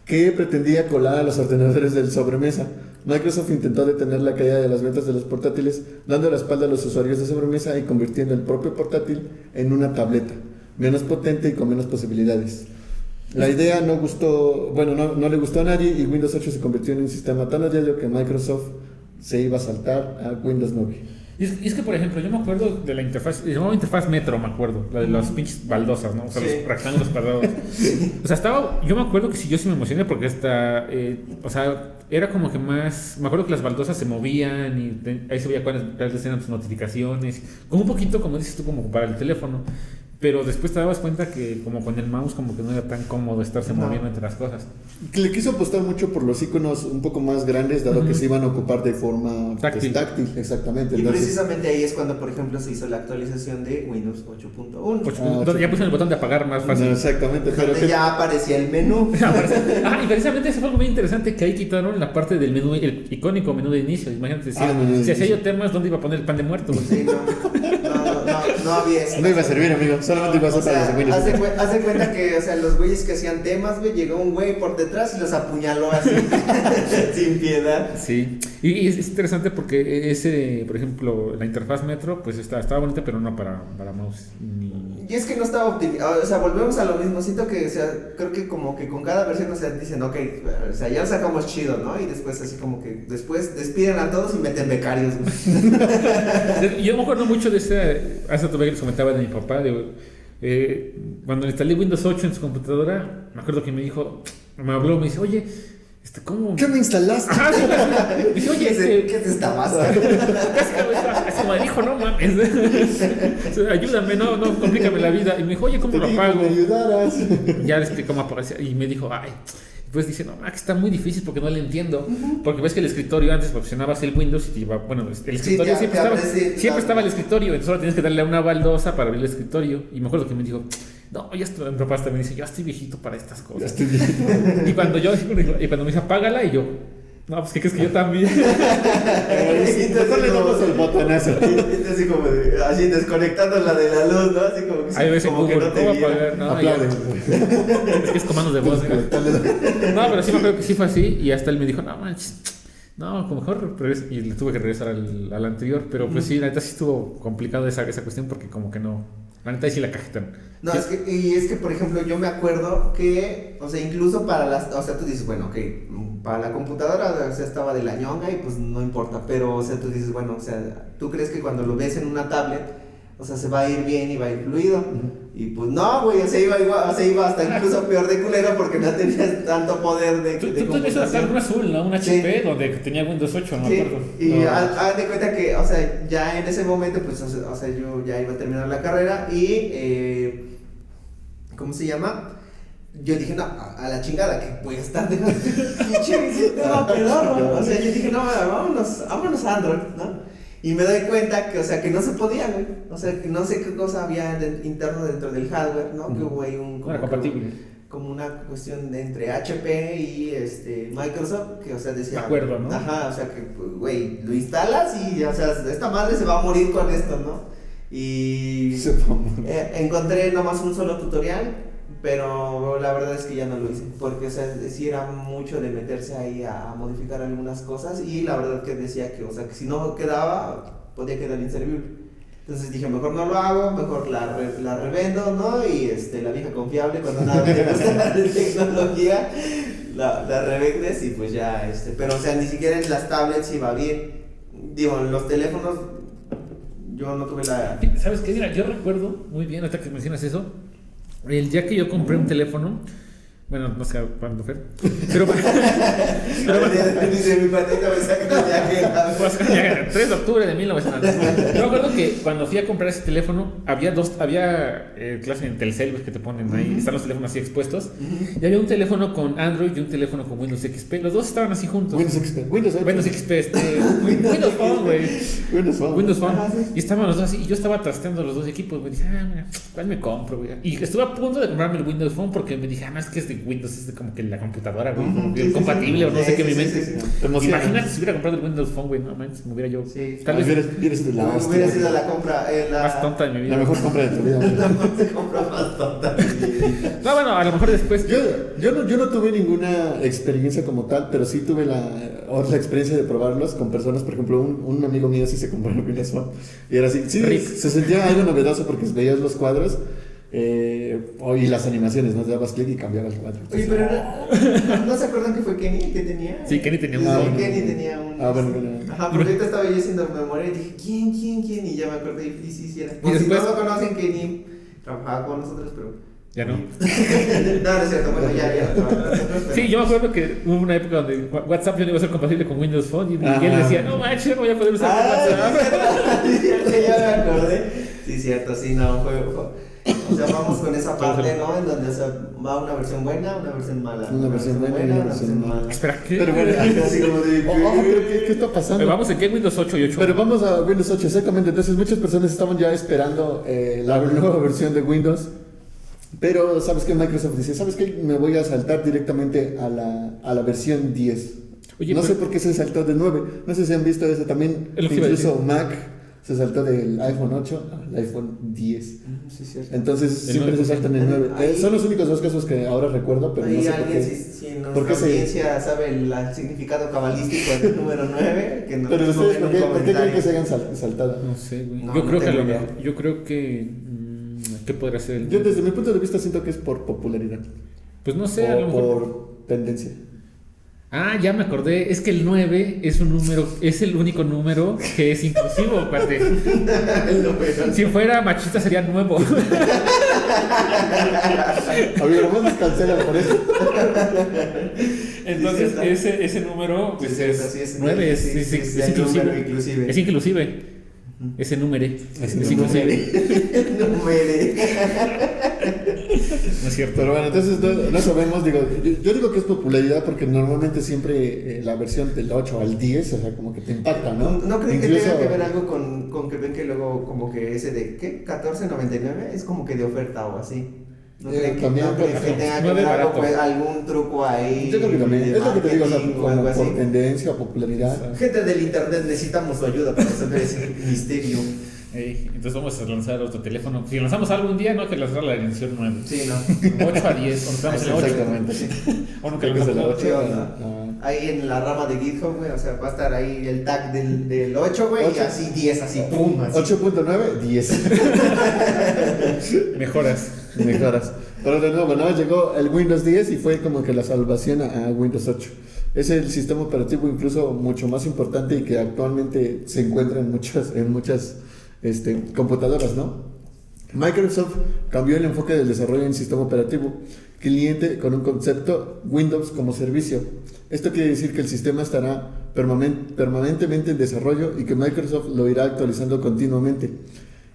[0.07, 2.67] que pretendía colar a los ordenadores del sobremesa.
[3.05, 6.71] Microsoft intentó detener la caída de las ventas de los portátiles, dando la espalda a
[6.71, 10.33] los usuarios de sobremesa y convirtiendo el propio portátil en una tableta,
[10.79, 12.67] menos potente y con menos posibilidades.
[13.35, 16.61] La idea no gustó, bueno, no, no le gustó a nadie y Windows 8 se
[16.61, 18.65] convirtió en un sistema tan odiado que Microsoft
[19.21, 21.23] se iba a saltar a Windows 9.
[21.39, 23.73] Y es, y es que, por ejemplo, yo me acuerdo de la interfaz, se llamaba
[23.73, 26.25] interfaz Metro, me acuerdo, la de las pinches baldosas, ¿no?
[26.25, 26.49] O sea, Sí.
[26.59, 27.47] los rectángulos cuadrados.
[28.23, 31.25] O sea, estaba, yo me acuerdo que sí, yo sí me emocioné porque esta, eh,
[31.43, 35.41] o sea, era como que más, me acuerdo que las baldosas se movían y ahí
[35.41, 39.07] se veía cuáles cuáles eran tus notificaciones, como un poquito, como dices tú, como para
[39.07, 39.63] el teléfono.
[40.23, 43.03] Pero después te dabas cuenta que como con el mouse como que no era tan
[43.05, 43.83] cómodo estarse No.
[43.87, 44.63] moviendo entre las cosas.
[45.13, 48.27] Que Le quiso apostar mucho por los iconos un poco más grandes, dado que se
[48.27, 49.93] iban a ocupar de forma pues, Táctil.
[49.93, 50.95] táctil, exactamente.
[50.95, 55.03] Y Entonces, precisamente ahí es cuando, por ejemplo, se hizo la actualización de Windows 8.1.
[55.03, 56.87] Pues, Ah, ya pusieron el botón de apagar más no, fácil.
[56.87, 59.11] exactamente, pero que- ya aparecía el menú.
[59.85, 62.75] ah, y precisamente eso fue algo muy interesante que ahí quitaron la parte del menú,
[62.77, 64.13] el icónico menú de inicio.
[64.13, 64.73] Imagínate, si, Ah,
[65.05, 66.73] si hacía yo temas, ¿dónde iba a poner el pan de muerto?
[66.75, 69.21] Sí, no, no, no, no, no había eso.
[69.21, 70.47] no iba a servir, amigo, solamente
[71.13, 73.93] O para los cu- de cuenta que, o sea, los güeyes que hacían temas, güey,
[73.93, 76.11] llegó un güey por detrás y los apuñaló así,
[77.15, 77.91] sin piedad.
[78.01, 82.81] Sí, y, es es interesante porque ese, por ejemplo, la interfaz Metro, pues está, estaba
[82.81, 84.29] bonita, pero no para, para mouse.
[84.41, 85.05] Ni...
[85.09, 87.69] Y es que no estaba optimizado, o sea, volvemos a lo mismo, siento que, o
[87.69, 90.17] sea, creo que como que con cada versión, o sea, dicen, ok,
[90.71, 92.01] o sea, ya lo sacamos chido, ¿no?
[92.01, 95.15] Y después así como que, después despiden a todos y meten becarios.
[96.83, 99.59] Yo me acuerdo mucho de ese, hace otro día que les comentaba de mi papá,
[99.59, 99.93] de,
[100.41, 100.97] eh,
[101.27, 104.23] cuando le instalé Windows 8 en su computadora, me acuerdo que me dijo,
[104.57, 105.47] me habló, me dice, oye,
[106.05, 106.57] este, ¿cómo?
[106.57, 107.33] ¿Qué me instalaste?
[107.33, 109.95] Sí, me dice, ¿Qué oye, es, este, ¿Qué es esta máscara?
[110.55, 112.33] Casi como dijo, no mames.
[113.71, 115.37] Ayúdame, no, no, complícame la vida.
[115.39, 116.43] Y me dijo, oye, ¿cómo Te lo dije que apago?
[116.43, 117.15] me ayudaras.
[117.65, 118.61] Ya le expliqué cómo apagar.
[118.61, 119.31] Y me dijo, ay.
[119.93, 122.09] Pues dice, no, Max, está muy difícil porque no le entiendo.
[122.43, 125.77] Porque ves que el escritorio antes opcionabas el Windows y te llevaba, bueno, el escritorio
[125.77, 126.79] siempre, estaba, siempre claro.
[126.79, 129.83] estaba el escritorio, entonces solo tienes que darle a una baldosa para abrir el escritorio.
[129.93, 130.63] Y me acuerdo que me dijo,
[131.13, 133.71] no, ya estoy, mi papá también dice, yo estoy viejito para estas Ya cosas.
[133.71, 134.65] estoy bien.
[134.67, 136.65] Y cuando yo, y cuando me dice, apágala, y yo,
[137.29, 138.25] no, pues, ¿qué crees que yo también?
[139.95, 141.31] Mejor le damos el botonazo.
[141.93, 144.41] así como de, así desconectando la de la luz, ¿no?
[144.41, 146.09] Así como que, Ahí ves como que Google, no te ¿cómo viera.
[146.09, 146.39] apagar?
[146.39, 146.89] No, Aplaude.
[148.05, 148.83] Es que es comandos de voz.
[148.83, 149.93] ¿no?
[150.03, 151.97] No, pero sí me acuerdo que sí fue así y hasta él me dijo, no
[151.97, 152.41] manches,
[152.97, 153.77] no, como mejor.
[154.11, 157.15] Y le tuve que regresar al, al anterior, pero pues sí, la neta sí estuvo
[157.21, 159.05] complicado esa, esa cuestión porque como que no,
[159.45, 160.33] la neta sí la cajetan.
[160.63, 160.79] No, Sí.
[160.79, 164.47] es que, y es que, por ejemplo, yo me acuerdo que, o sea, incluso para
[164.47, 165.57] las, o sea, tú dices, bueno, ok,
[166.23, 169.63] para la computadora, o sea, estaba de la ñonga y pues no importa, pero, o
[169.65, 172.63] sea, tú dices, bueno, o sea, tú crees que cuando lo ves en una tablet,
[173.23, 174.85] o sea, se va a ir bien y va a ir fluido,
[175.33, 178.21] y pues no, güey, o sea, iba igual, o sea, iba hasta incluso peor de
[178.21, 181.85] culero porque no tenías tanto poder de, Tú, de tú tenías hasta un azul, ¿no?
[181.87, 182.19] Un Sí.
[182.19, 184.07] HP donde tenía Windows 8, no me Sí, acuerdo.
[184.19, 184.51] y No.
[184.51, 188.21] haz de cuenta que, o sea, ya en ese momento, pues, o sea, yo ya
[188.21, 190.45] iba a terminar la carrera y, eh,
[191.57, 192.29] ¿cómo se llama?
[193.05, 195.17] yo dije, no, a, a la chingada, que voy a estar de
[195.79, 196.19] pinche
[196.57, 197.59] pedorro.
[197.59, 200.32] O sea, yo dije, no, vámonos, vámonos a Android, ¿no?
[200.63, 202.67] Y me doy cuenta que, o sea, que no se podía, güey.
[202.91, 206.17] O sea, que no sé qué cosa había de- interno dentro del hardware, ¿no?
[206.17, 206.81] Que hubo ahí un...
[206.81, 207.51] Como compatible.
[207.89, 212.59] como una cuestión de entre HP y este Microsoft que o sea decía De acuerdo,
[212.59, 212.73] ¿no?
[212.75, 216.41] ajá o sea que pues, güey lo instalas y o sea esta madre se va
[216.41, 217.43] a morir con esto no
[217.91, 218.75] y
[219.47, 221.55] eh, encontré nomás un solo tutorial
[222.01, 225.61] pero la verdad es que ya no lo hice porque o sea sí era mucho
[225.61, 229.47] de meterse ahí a modificar algunas cosas y la verdad que decía que o sea
[229.47, 232.03] que si no quedaba podía quedar inservible
[232.47, 235.65] entonces dije, mejor no lo hago, mejor la, re- la revendo, ¿no?
[235.65, 239.31] Y este, la vieja confiable, cuando nada gusta la tecnología,
[239.95, 243.55] la, la revendes y pues ya, este, pero o sea, ni siquiera en las tablets
[243.55, 244.25] iba bien.
[244.75, 245.79] Digo, los teléfonos,
[246.97, 247.79] yo no tuve la...
[247.97, 248.33] ¿Sabes qué?
[248.33, 250.45] Mira, yo recuerdo muy bien, hasta que mencionas eso,
[251.29, 252.81] el día que yo compré un teléfono,
[253.53, 254.55] bueno, no sé cuándo fue,
[255.13, 258.89] pero, pero Dice mi patita, me saca de viaje.
[259.19, 261.55] Pues, ya, 3 de octubre de 1900.
[261.55, 265.49] Yo me acuerdo que cuando fui a comprar ese teléfono, había dos, había eh, clase
[265.49, 267.91] en Telcel que te ponen ahí, están los teléfonos así expuestos,
[268.41, 271.03] y había un teléfono con Android y un teléfono con Windows XP.
[271.03, 271.93] Los dos estaban así juntos.
[271.93, 272.51] Windows XP.
[272.51, 272.87] Windows XP.
[272.87, 275.01] Windows XP, este, Windows Phone, güey.
[275.53, 275.95] Windows Phone.
[275.95, 276.37] Windows Phone.
[276.37, 276.73] Ajá, sí.
[276.75, 277.43] Y estaban los dos así.
[277.43, 278.93] Y yo estaba trasteando los dos equipos, güey.
[278.93, 280.53] Dije, ah, mira, ¿cuál me compro, güey?
[280.63, 283.11] Y estuve a punto de comprarme el Windows Phone porque me dije, ah, no, es
[283.11, 285.07] que es de Windows, es de como que la computadora, güey.
[285.09, 286.05] Ujú, sí, sí, compatible sí.
[286.05, 286.99] o no sé Sí, qué, mi mente.
[287.47, 289.01] Imagínate si hubiera comprado el Windows Phone, güey.
[289.01, 289.85] No manches, me hubiera yo.
[289.87, 290.19] Sí.
[290.25, 291.49] Tal Ah, vez hubieras- hubieras sido la hostia.
[291.49, 292.83] Hubiera sido la compra, eh, la...
[292.83, 293.51] más tonta de mi vida.
[293.57, 294.41] La mejor compra de tu vida.
[294.99, 296.17] Se compra más tonta.
[297.05, 298.07] No, bueno, a lo mejor después.
[298.09, 298.19] Yo,
[298.61, 302.97] yo, no, yo no tuve ninguna experiencia como tal, pero sí tuve la, la experiencia
[302.97, 304.03] de probarlos con personas.
[304.03, 306.31] Por ejemplo, un, un amigo mío sí se compró el Windows Phone.
[306.71, 307.03] Y era así.
[307.09, 307.43] Sí, Rick.
[307.43, 309.79] se sentía algo novedoso porque veías los cuadros
[310.35, 312.23] eh, o- y las animaciones, ¿no?
[312.23, 313.41] Te dabas clic y cambiaba el cuadro.
[313.53, 314.27] Oye, pero era-
[314.87, 316.43] ¿no se acuerdan que fue Kenny que tenía?
[316.47, 317.37] Sí, Kenny tenía un Sí.
[317.37, 318.17] Kenny tenía un.
[318.21, 318.71] Ah, bueno, bueno.
[318.93, 321.67] Ajá, porque ahorita estaba yo haciendo memoria y dije, ¿quién, quién, quién?
[321.67, 322.93] Y ya me acordé y sí, sí, sí era.
[322.95, 324.47] Por si después- no lo conocen, Kenny
[324.83, 326.13] trabajaba con nosotros, pero.
[326.35, 326.57] Ya no.
[326.57, 326.59] no,
[327.75, 328.73] no es cierto, bueno, ya, ya.
[328.75, 331.85] trabajaba con nosotros, pero- Sí, yo me acuerdo que hubo una época donde WhatsApp ya
[331.85, 333.59] no iba a ser compatible con Windows Phone y, Ajá.
[333.59, 336.23] decía, no manches, no voy a poder usar Ah, WhatsApp.
[336.27, 337.63] sí, cierto, ya me acordé.
[338.07, 339.13] Sí, cierto, sí, no, fue.
[339.25, 339.72] fue-
[340.11, 341.57] O sea, vamos con esa parte, ¿no?
[341.57, 342.07] En donde o sea,
[342.45, 344.09] va una versión buena, una versión mala.
[344.11, 345.71] Una versión buena y una versión mala.
[345.71, 346.17] Espera, ¿qué?
[346.19, 346.53] Pero bueno,
[346.85, 347.49] Así como de.
[347.49, 348.79] oh, oh, pero ¿qué, qué está pasando?
[348.79, 349.97] Pero vamos en qué Windows 8 y 8.
[349.99, 351.51] Pero vamos a Windows 8, exactamente.
[351.51, 355.29] Entonces muchas personas estaban ya esperando eh, la nueva versión de Windows.
[356.21, 357.99] Pero sabes que Microsoft dice, ¿sabes qué?
[358.03, 361.33] Me voy a saltar directamente a la, a la versión 10.
[361.81, 363.23] Oye, no pero- sé por qué se saltó de 9.
[363.47, 364.71] No sé si han visto eso también.
[364.77, 365.37] Incluso.
[365.45, 365.69] Mac
[366.23, 368.85] se saltó del iPhone 8 al iPhone 10.
[369.29, 369.75] Sí, cierto.
[369.75, 371.31] Entonces El siempre se saltan el 9.
[371.37, 374.05] Ahí- son los únicos dos casos que ahora recuerdo, pero no sé por alguien, qué.
[374.15, 378.67] si, si en ¿Por qué se- audiencia sabe el, el significado cabalístico del número 9,
[378.69, 381.19] que nos Pero ustedes, ¿por qué, por qué creen que se hayan sal- saltado?
[381.27, 381.83] No sé, güey.
[381.83, 383.69] No, yo no creo que lo Yo creo que.
[383.73, 385.17] mm, ¿Qué podría ser?
[385.23, 387.41] el- Yo desde mi punto de vista siento que es por popularidad.
[388.05, 389.03] Pues no sé, a lo o mejor.
[389.03, 389.91] por tendencia.
[390.95, 391.91] Ah, ya me acordé.
[391.91, 393.49] Es que el 9 es un número.
[393.63, 396.21] Es el único número que es inclusivo, cuate.
[397.73, 399.17] Si fuera machista sería nuevo.
[399.17, 399.25] A
[402.07, 403.43] mi hermano nos cancelan por eso.
[405.25, 409.47] Entonces, ese, ese número pues Sí, es, sí, es- 9, es, es- es inclusive.
[409.89, 410.72] Es inclusive.
[411.39, 411.85] Ese número.
[411.85, 412.53] Es, número.
[416.63, 416.95] No es cierto.
[416.97, 420.81] Pero bueno, entonces no, no sabemos, digo, yo, yo digo que es popularidad porque normalmente
[420.81, 424.39] siempre eh, la versión del 8 al 10, o sea, como que te impacta, ¿no?
[424.39, 427.55] ¿No, creen que tenga que ver algo con, con que ven que luego como que
[427.55, 428.25] ese de ¿qué?
[428.25, 430.82] 14.99 es como que de oferta o así?
[431.23, 434.25] ¿No Eh, creen que, también no creen que tenga que ver algo, pues, algún truco
[434.27, 434.71] ahí?
[434.73, 436.59] Yo creo que también, es lo que te digo, o sea, o como algo así?
[436.61, 437.95] por tendencia o popularidad.
[437.95, 438.19] Exacto.
[438.19, 441.39] Gente del internet necesitamos su ayuda para resolver ese misterio.
[441.95, 443.85] Ey, entonces vamos a lanzar otro teléfono.
[443.89, 445.97] Si lanzamos algún día, no hay que lanzar la edición 9.
[446.07, 446.87] Sí, ¿no?
[446.87, 448.07] 8 a 10, cuando estamos en el 8.
[448.07, 448.55] Exactamente.
[449.23, 450.01] O nunca Creo que es el lanzamos 8.
[450.01, 450.09] Sí,
[450.63, 450.73] ¿no?
[451.03, 453.93] Ahí en la rama de GitHub, güey, o sea, va a estar ahí el tag
[453.93, 456.59] del, del 8, güey, y así 10, así, pum, así.
[456.59, 457.81] 8.9, 10.
[459.79, 460.42] Mejoras.
[460.65, 461.13] Mejoras.
[461.43, 462.17] Pero de nuevo, ¿no?
[462.17, 465.51] Llegó el Windows 10 y fue como que la salvación a, Windows 8.
[465.95, 470.75] Es el sistema operativo incluso mucho más importante y que actualmente se encuentra en muchas,
[470.75, 471.37] en muchas
[471.83, 473.33] este, computadoras, ¿no?
[473.93, 474.57] Microsoft
[474.89, 476.95] cambió el enfoque del desarrollo en sistema operativo
[477.39, 480.21] cliente con un concepto Windows como servicio.
[480.71, 485.49] Esto quiere decir que el sistema estará permanen- permanentemente en desarrollo y que Microsoft lo
[485.49, 486.91] irá actualizando continuamente.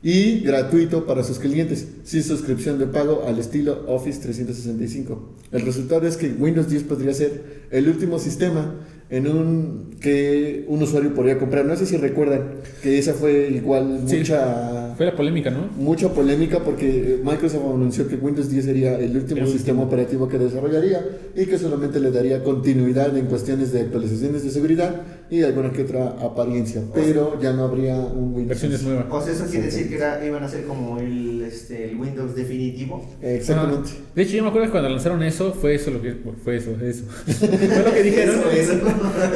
[0.07, 5.33] Y gratuito para sus clientes, sin suscripción de pago al estilo Office 365.
[5.51, 8.75] El resultado es que Windows 10 podría ser el último sistema
[9.09, 11.65] en un que un usuario podría comprar.
[11.65, 12.51] No sé si recuerdan
[12.83, 14.17] que esa fue igual Sí.
[14.19, 15.67] mucha Fue la polémica, ¿no?
[15.77, 19.83] mucha polémica porque Microsoft anunció que Windows 10 sería el último El sistema último.
[19.83, 21.05] operativo que desarrollaría
[21.35, 25.83] y que solamente le daría continuidad en cuestiones de actualizaciones de seguridad y alguna que
[25.83, 28.47] otra apariencia, pero ya no habría un Windows.
[28.47, 28.91] Versiones 10.
[28.93, 29.05] nuevas.
[29.09, 32.35] O sea, eso quiere decir que era- iban a ser como el, este, el Windows
[32.35, 33.05] definitivo.
[33.21, 33.89] Exactamente.
[33.93, 36.15] Ah, de hecho, yo me acuerdo que cuando lanzaron eso, fue eso lo que.
[36.43, 37.03] Fue eso, eso.
[37.07, 38.35] fue lo que dijeron.
[38.35, 38.73] Eso, eso.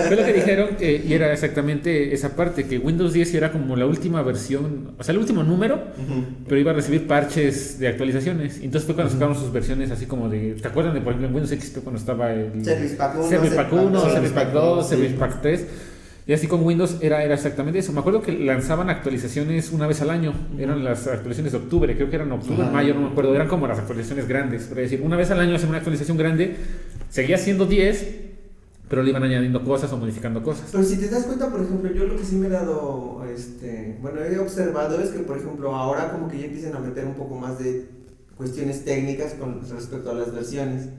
[0.08, 3.76] Fue lo que dijeron que, y era exactamente esa parte, que Windows 10 era como
[3.76, 5.80] la última versión, o sea, el último número,
[6.48, 8.60] pero iba a recibir parches de actualizaciones.
[8.62, 10.54] Y Entonces fue cuando sacaron sus versiones así como de.
[10.62, 12.64] ¿Te acuerdan de, por ejemplo, en Windows XP cuando estaba el.
[12.64, 14.96] Service Pack 1, Service Pack 1, Service Pack 2, sí.
[14.96, 15.66] Service Pack 3.
[16.28, 17.91] Y así con Windows era, era exactamente eso.
[17.93, 20.34] Me acuerdo que lanzaban actualizaciones una vez al año.
[20.57, 22.72] Eran las actualizaciones de octubre, creo que eran octubre, Ajá.
[22.72, 23.34] mayo, no me acuerdo.
[23.34, 24.63] Eran como las actualizaciones grandes.
[24.63, 26.55] Es decir, una vez al año hacen una actualización grande.
[27.09, 28.15] Seguía siendo 10,
[28.88, 30.69] pero le iban añadiendo cosas o modificando cosas.
[30.72, 33.97] Pero si te das cuenta, por ejemplo, yo lo que sí me he dado, este,
[34.01, 37.15] bueno, he observado es que, por ejemplo, ahora como que ya empiezan a meter un
[37.15, 37.88] poco más de
[38.38, 40.89] cuestiones técnicas con respecto a las versiones.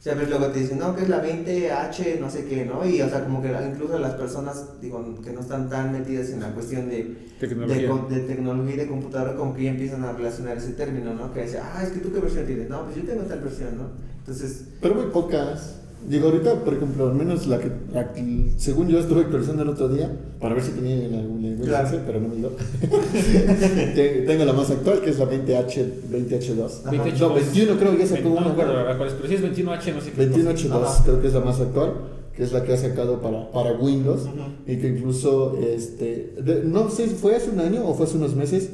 [0.00, 2.86] O sea, ves, luego te dicen, no, que es la 20H, no sé qué, ¿no?
[2.88, 6.40] Y, o sea, como que incluso las personas, digo, que no están tan metidas en
[6.40, 7.88] la cuestión de, de, Tecnología.
[7.88, 11.30] co- de tecnología y de computadora, como que ya empiezan a relacionar ese término, ¿no?
[11.34, 13.76] Que dice, ah, es que tú qué versión tienes, no, pues yo tengo tal versión,
[13.76, 13.84] ¿no?
[14.20, 15.80] Entonces, Pero muy pocas.
[16.08, 19.68] Digo, ahorita, por ejemplo, al menos la que, la que- según yo estuve actualizando el
[19.68, 21.88] otro día, para ver si tenía la, la Windows Claro.
[21.88, 22.50] 11, pero no me dio.
[23.94, 26.64] Te- Tengo la más actual, que es la 20H, 20H2.
[26.84, 26.90] Ajá.
[26.92, 27.18] 20H2.
[27.20, 28.40] No, 21 creo que ya sacó No una.
[28.46, 28.78] me acuerdo ¿no?
[28.78, 30.30] la verdad cuál es, pero sí es 21H, no sé qué.
[30.30, 31.04] 21H2 Ajá.
[31.04, 31.92] creo que es la más actual,
[32.36, 34.32] que es la que ha sacado para, para Windows Ujú.
[34.66, 38.16] y que incluso, este, de- no sé si fue hace un año o fue hace
[38.16, 38.70] unos meses,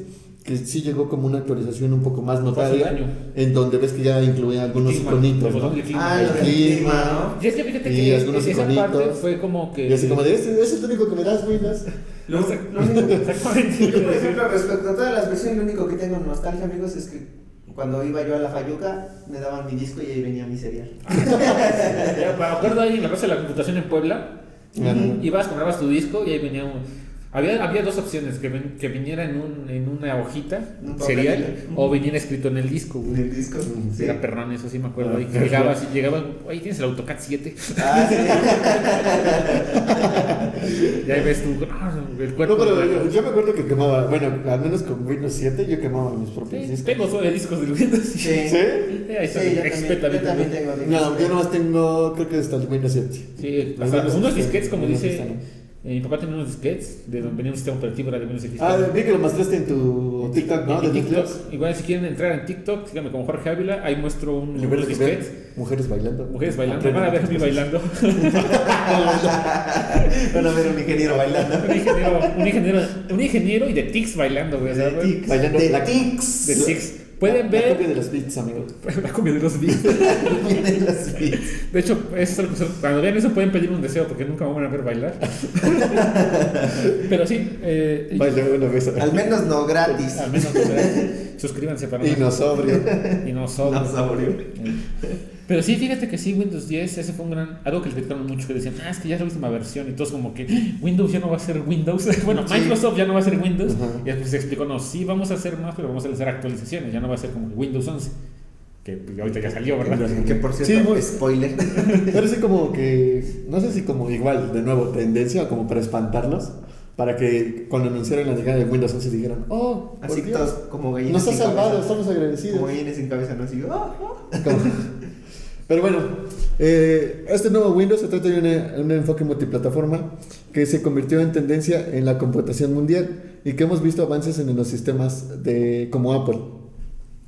[0.47, 3.05] que sí llegó como una actualización un poco más año.
[3.35, 5.71] en donde ves que ya incluía algunos Clima, iconitos, ¿no?
[5.73, 5.99] clima.
[6.01, 7.43] ah, el clima, ¿no?
[7.43, 8.87] Y es que fíjate Y que algunos esa iconitos.
[8.87, 9.89] parte fue como que.
[9.89, 11.81] Y así como de, ese, ese es el único que me das, Windows.
[12.29, 16.63] Lo, único, yo, por ejemplo, respecto a todas las versiones, lo único que tengo nostalgia,
[16.63, 17.27] amigos, es que
[17.75, 20.91] cuando iba yo a la Fayuca, me daban mi disco y ahí venía mi serial.
[21.09, 24.41] Ya, Me acuerdo ahí en la Plaza de la Computación en Puebla.
[25.21, 27.06] Ibas, comprabas tu disco y ahí venía un.
[27.37, 31.55] Había, había dos opciones: que, ven- que viniera en, un, en una hojita, Un serial,
[31.75, 33.21] o viniera escrito en el disco, güey.
[33.21, 33.59] el disco.
[33.95, 34.03] Sí.
[34.05, 35.17] Era perrón, eso sí me acuerdo.
[35.17, 37.55] Ah, llegabas y llegabas, ahí tienes el AutoCAD 7.
[37.77, 38.15] Ah, sí.
[41.07, 41.65] Y ahí ves tu.
[41.71, 42.55] ah, el cuerpo.
[42.55, 45.79] No, pero yo, yo me acuerdo que quemaba, bueno, al menos con Windows 7 yo
[45.79, 46.85] quemaba mis propios Sí, discos.
[46.85, 48.03] tengo todavía discos del Windows.
[48.03, 48.19] Sí.
[48.19, 48.57] ¿Sí?
[48.57, 50.71] Ahí está, Sí, yo también, yo también también tengo.
[50.87, 53.09] No, yo nomás tengo, creo que hasta el Windows 7.
[53.39, 55.35] Sí, Los hasta Windows unos disquetes, como dice.
[55.83, 58.43] Eh, mi papá tenía unos disquetes de donde venía un sistema operativo era de Windows
[58.51, 58.61] XP.
[58.61, 60.83] Ah, vi que lo mostraste en tu TikTok, ¿no?
[60.83, 61.27] En TikTok.
[61.53, 65.31] Igual si quieren entrar en TikTok, síganme como Jorge Ávila, ahí muestro un, disquetes.
[65.55, 66.25] mujeres bailando.
[66.25, 67.81] Mujeres bailando, van a ver a mí bailando.
[70.33, 71.57] Van a ver un ingeniero bailando.
[71.67, 74.73] un, ingeniero, un, ingeniero, un ingeniero y de Tix bailando, güey.
[74.73, 75.27] De Tix.
[75.27, 76.47] Bailando De la- Tix.
[76.47, 76.93] De Tix.
[77.19, 78.65] Pueden La copia ver de los beats, amigo.
[79.03, 79.81] la comida de los beats.
[80.47, 81.71] Vienen las beats.
[81.73, 84.53] De hecho, eso es que- cuando vean eso pueden pedir un deseo porque nunca me
[84.53, 85.15] van a ver bailar.
[87.09, 88.87] Pero sí, eh, Bailé una vez.
[88.99, 90.17] Al menos no gratis.
[90.17, 92.79] al menos eh, suscríbanse para Y no sobrio.
[93.25, 93.79] y no solo.
[93.79, 94.35] Dinosaurio.
[95.47, 97.59] Pero sí, fíjate que sí, Windows 10, ese fue un gran.
[97.63, 99.87] Algo que le criticaron mucho, que decían, ah, es que ya es la última versión.
[99.89, 100.45] Y todos, como que
[100.81, 102.05] Windows ya no va a ser Windows.
[102.25, 102.55] bueno, Sí.
[102.55, 103.73] Microsoft ya no va a ser Windows.
[104.03, 106.91] Y después se explicó, no, sí, vamos a hacer más, pero vamos a hacer actualizaciones.
[106.91, 108.11] Ya no va a ser como Windows 11.
[108.83, 109.99] Que pues, ahorita ya salió, ¿verdad?
[110.25, 111.55] Que por Sí, cierto, muy- spoiler.
[112.13, 116.51] Parece como que, no sé si como igual, de nuevo, tendencia o como para espantarlos.
[116.97, 120.51] Para que cuando anunciaran la llegada de Windows 11 dijeran, oh, por Así Dios, todos
[120.69, 121.13] como gallinas.
[121.13, 121.81] nos ha sin salvado, cabeza.
[121.83, 122.55] estamos agradecidos.
[122.55, 123.61] Como gallinas sin cabeza, no así.
[123.69, 123.95] ah,
[124.33, 124.43] ah.
[125.67, 125.97] Pero bueno,
[126.59, 130.13] eh, este nuevo Windows se trata de un enfoque multiplataforma
[130.53, 134.55] que se convirtió en tendencia en la computación mundial y que hemos visto avances en
[134.55, 136.39] los sistemas de, como Apple,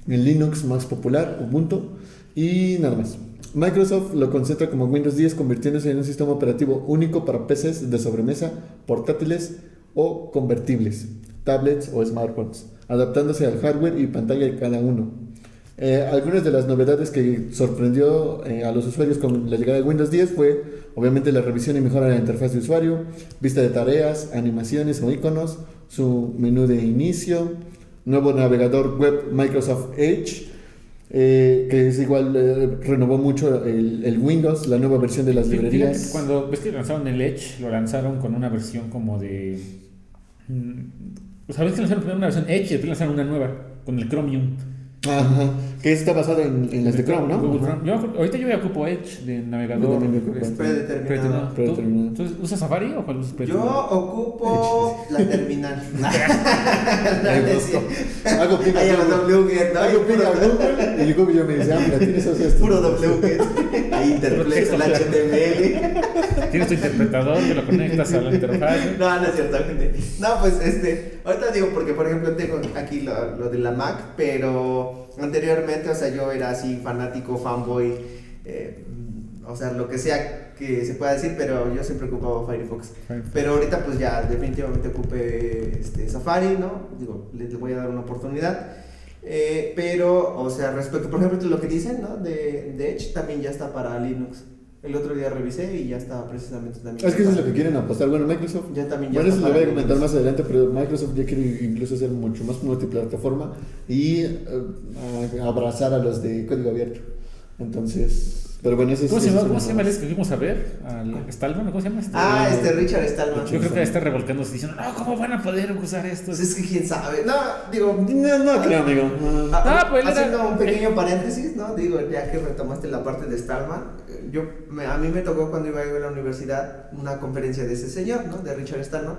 [0.08, 1.98] en Linux más popular, Ubuntu
[2.34, 3.18] y nada más.
[3.54, 7.98] Microsoft lo concentra como Windows 10 convirtiéndose en un sistema operativo único para PCs de
[7.98, 8.52] sobremesa,
[8.86, 9.58] portátiles
[9.96, 11.08] o convertibles,
[11.44, 15.29] tablets o smartphones, adaptándose al hardware y pantalla de cada uno.
[15.82, 19.86] Eh, algunas de las novedades que sorprendió eh, a los usuarios con la llegada de
[19.86, 20.62] Windows 10 fue
[20.96, 23.06] obviamente la revisión y mejora de la interfaz de usuario,
[23.40, 27.54] vista de tareas, animaciones o iconos, su menú de inicio,
[28.04, 30.50] nuevo navegador web Microsoft Edge,
[31.12, 35.48] eh, que es igual, eh, renovó mucho el, el Windows, la nueva versión de las
[35.48, 36.10] librerías.
[36.12, 39.60] cuando ves que lanzaron el Edge, lo lanzaron con una versión como de.
[40.50, 40.80] mm,
[41.48, 43.50] Pues sabes que lanzaron primero una versión Edge y después lanzaron una nueva
[43.86, 44.58] con el Chromium.
[45.08, 45.50] Ajá.
[45.82, 47.40] Que está basado en, en las de Chrome, ¿no?
[47.40, 47.62] Google.
[47.62, 47.88] Chrome.
[47.88, 50.02] Yo, ocupo- ahorita yo ya ocupo Edge de navegador.
[50.02, 50.08] Yo
[50.42, 51.06] este, Predeterminado.
[51.06, 51.48] predeterminado.
[51.48, 52.14] ¿Tú- Predeterminado.
[52.16, 55.82] ¿Tú usas Safari o cuál usas Yo ocupo la terminal.
[58.40, 58.92] Hago clic a Ahí.
[58.92, 59.76] WGET.
[59.76, 62.60] Hago clic a Google y Google ya me dice, ah, mira, tienes esto.
[62.66, 63.42] Puro WGET.
[63.94, 66.52] Ahí interplex, el HTML.
[66.52, 68.78] Tienes tu interpretador que lo conectas a la interfaz.
[68.98, 69.94] No, no es cierto, gente.
[70.20, 73.98] No, pues este, ahorita digo porque por ejemplo tengo aquí lo, lo de la Mac,
[74.18, 74.89] pero
[75.20, 77.96] anteriormente, o sea, yo era así fanático, fanboy,
[78.46, 78.84] eh,
[79.48, 82.92] o sea, lo que sea que se pueda decir, pero yo siempre ocupaba Firefox.
[83.34, 86.90] Pero ahorita pues ya definitivamente ocupé este, Safari, ¿no?
[87.00, 88.76] Digo, les voy a dar una oportunidad.
[89.24, 92.18] Eh, pero, o sea, respecto, por ejemplo, lo que dicen, ¿no?
[92.18, 94.44] De, de Edge también ya está para Linux.
[94.82, 97.06] El otro día revisé y ya está precisamente también.
[97.06, 98.08] Es que eso es lo que quieren apostar.
[98.10, 98.68] Bueno, Microsoft.
[98.74, 101.60] Ya también ya Bueno, eso lo voy a comentar más adelante, pero Microsoft ya quiere
[101.66, 103.54] incluso ser mucho más multiplataforma
[103.90, 107.02] y a- abrazar a los de código abierto.
[107.60, 109.10] Entonces, pero bueno, eso es.
[109.10, 110.80] ¿Cómo se llama, ¿cómo se llama el que fuimos a ver?
[110.86, 111.68] ¿Al Stallman?
[111.68, 112.12] ¿Cómo se llama este?
[112.16, 113.46] Ah, este Richard Stallman.
[113.46, 116.32] Yo creo que está revolcándose diciendo, no, ¿cómo van a poder usar esto?
[116.34, 117.24] Es que quién sabe.
[117.26, 117.34] No,
[117.72, 117.94] digo.
[118.10, 119.04] No, no creo, amigo.
[119.22, 119.56] No.
[119.56, 121.74] Ah, Ah, pues, haciendo era- un pequeño paréntesis, ¿no?
[121.76, 123.84] Digo, ya que retomaste la parte de Stallman,
[124.32, 127.64] yo, me- a mí me tocó cuando iba a ir a la universidad una conferencia
[127.64, 128.38] de ese señor, ¿no?
[128.40, 129.18] De Richard Stallman.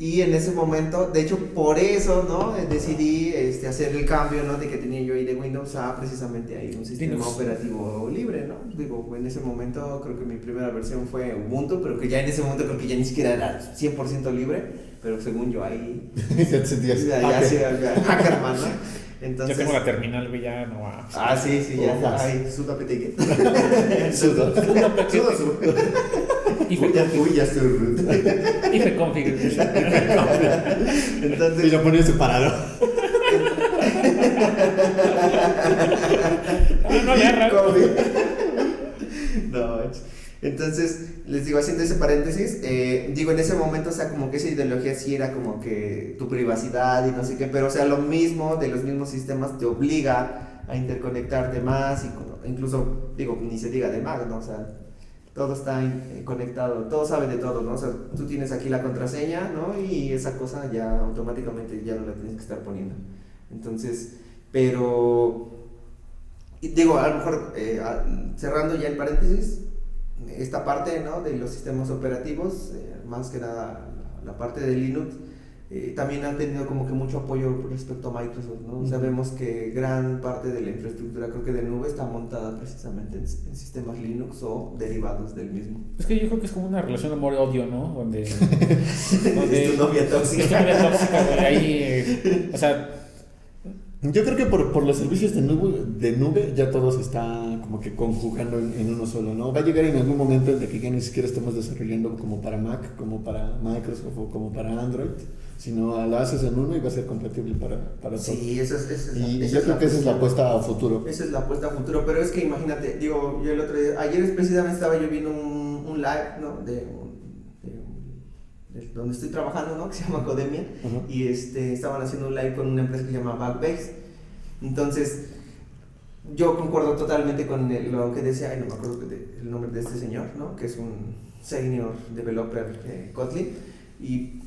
[0.00, 2.54] Y en ese momento, de hecho, por eso, ¿no?
[2.68, 4.54] Decidí este, hacer el cambio, ¿no?
[4.56, 7.26] De que tenía yo ahí de Windows a precisamente ahí un sistema Linux.
[7.34, 8.54] operativo libre, ¿no?
[8.76, 12.28] Digo, en ese momento creo que mi primera versión fue Ubuntu, pero que ya en
[12.28, 14.62] ese momento creo que ya ni siquiera era 100% libre,
[15.02, 17.04] pero según yo ahí ya te sentías.
[17.04, 18.66] ya, ya, sí, ya, Hackerman, ¿no?
[19.20, 19.56] Ya Entonces.
[19.58, 21.08] tengo la terminal, güey, ya no va.
[21.12, 22.16] Ah, sí, sí, ya.
[22.20, 23.16] Ay, suda peteque.
[24.12, 24.54] Sudo.
[24.54, 25.58] Sudo, su.
[26.68, 26.92] Y Uy,
[27.34, 28.00] ya, estoy root.
[28.72, 29.26] Y fue config.
[31.22, 31.72] Y Entonces.
[31.72, 32.52] lo ponía separado.
[37.04, 37.14] No.
[39.50, 40.02] No, ch-
[40.40, 44.36] entonces, les digo, haciendo ese paréntesis, eh, digo, en ese momento, o sea, como que
[44.36, 47.84] esa ideología sí era como que tu privacidad y no sé qué, pero, o sea,
[47.86, 52.10] lo mismo de los mismos sistemas te obliga a interconectarte más, y
[52.48, 54.38] incluso, digo, ni se diga de Mac, ¿no?
[54.38, 54.68] O sea,
[55.38, 57.74] todo está eh, conectado, todo sabe de todo, ¿no?
[58.14, 59.80] Tú tienes aquí la contraseña, ¿no?
[59.80, 62.94] Y esa cosa ya automáticamente ya no la tienes que estar poniendo.
[63.50, 64.16] Entonces,
[64.52, 65.48] pero
[66.60, 67.80] digo, a lo mejor eh,
[68.36, 69.60] cerrando ya el paréntesis,
[70.28, 71.22] esta parte ¿no?
[71.22, 73.88] de los sistemas operativos, eh, más que nada
[74.24, 75.14] la parte de Linux,
[75.70, 78.60] eh, también han tenido como que mucho apoyo respecto a Microsoft.
[78.66, 78.86] ¿no?
[78.86, 83.24] Sabemos que gran parte de la infraestructura, creo que de nube, está montada precisamente en,
[83.24, 85.80] en sistemas Linux o derivados del mismo.
[85.98, 87.92] Es que yo creo que es como una relación amor-odio, ¿no?
[87.94, 88.22] Donde.
[88.22, 89.20] Es
[89.72, 90.60] tu novia Es tu tóxica.
[90.60, 91.38] novia tóxica, güey.
[91.38, 91.78] Ahí.
[91.82, 92.88] eh, o sea,
[94.00, 97.58] Yo creo que por, por los servicios de nube, de nube ya todo se está
[97.62, 99.52] como que conjugando en, en uno solo, ¿no?
[99.52, 102.40] Va a llegar en algún momento en el que ya ni siquiera estemos desarrollando como
[102.40, 105.10] para Mac, como para Microsoft o como para Android,
[105.58, 108.22] sino lo haces en uno y va a ser compatible para, para todo.
[108.24, 110.04] Sí, eso es, eso es la- Y esa yo es creo la que esa es
[110.06, 111.04] la apuesta a futuro.
[111.06, 114.00] Esa es la apuesta a futuro, pero es que imagínate, digo, yo el otro día,
[114.00, 116.58] ayer precisamente estaba yo viendo un, un live, ¿no?
[116.64, 116.88] De, de
[118.72, 119.88] de donde estoy trabajando, ¿no?
[119.88, 121.02] Que se llama Codemia, Ajá.
[121.08, 123.94] y este, estaban haciendo un live con una empresa que se llama Backbase.
[124.62, 125.26] Entonces,
[126.36, 129.70] yo concuerdo totalmente con el- lo que decía, ay, no me acuerdo de- el nombre
[129.72, 130.54] de este señor, ¿no?
[130.54, 133.48] Que es un senior developer de Kotlin,
[134.00, 134.37] y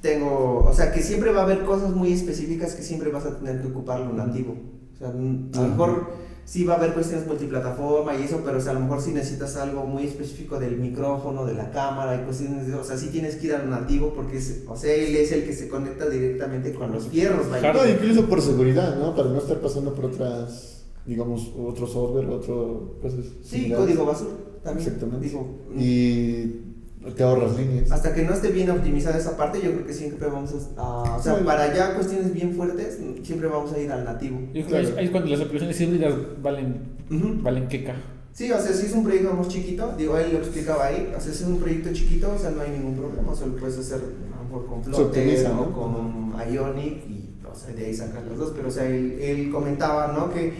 [0.00, 3.38] tengo, o sea, que siempre va a haber cosas muy específicas que siempre vas a
[3.38, 4.56] tener que ocupar lo nativo.
[4.94, 6.06] O sea, a lo mejor
[6.46, 9.10] sí va a haber cuestiones multiplataforma y eso, pero o sea, a lo mejor sí
[9.10, 13.08] necesitas algo muy específico del micrófono, de la cámara y cuestiones de, o sea, sí
[13.08, 16.08] tienes que ir al nativo porque es, o sea, él es el que se conecta
[16.08, 17.46] directamente con los fierros.
[17.48, 19.14] No, incluso por seguridad, ¿no?
[19.14, 23.24] Para no estar pasando por otras, digamos, otro software, otro cosas.
[23.42, 23.84] Sí, similares.
[23.84, 24.30] código basura
[24.62, 24.86] también.
[24.86, 25.26] Exactamente.
[25.26, 26.65] Digo, Y
[27.14, 27.90] te ahorras líneas.
[27.92, 31.16] hasta que no esté bien optimizada esa parte, yo creo que siempre vamos a, a-
[31.16, 31.44] o sea, Sí.
[31.44, 34.38] para ya cuestiones bien fuertes, siempre vamos a ir al nativo.
[34.40, 34.88] yo creo que Claro.
[34.88, 36.76] ahí- ahí es cuando las aplicaciones híbridas valen,
[37.10, 37.42] Ujú.
[37.42, 37.94] valen queca.
[38.32, 41.20] Sí, o sea, si es un proyecto más chiquito, digo, él lo explicaba ahí, o
[41.20, 43.98] sea, si es un proyecto chiquito, o sea, no hay ningún problema, solo puedes hacer
[43.98, 45.72] a lo mejor con Flutter o ¿no?
[45.72, 49.50] con Ionic y, o sea, de ahí sacar los dos, pero, o sea, él, él
[49.50, 50.30] comentaba, ¿no?
[50.30, 50.52] Que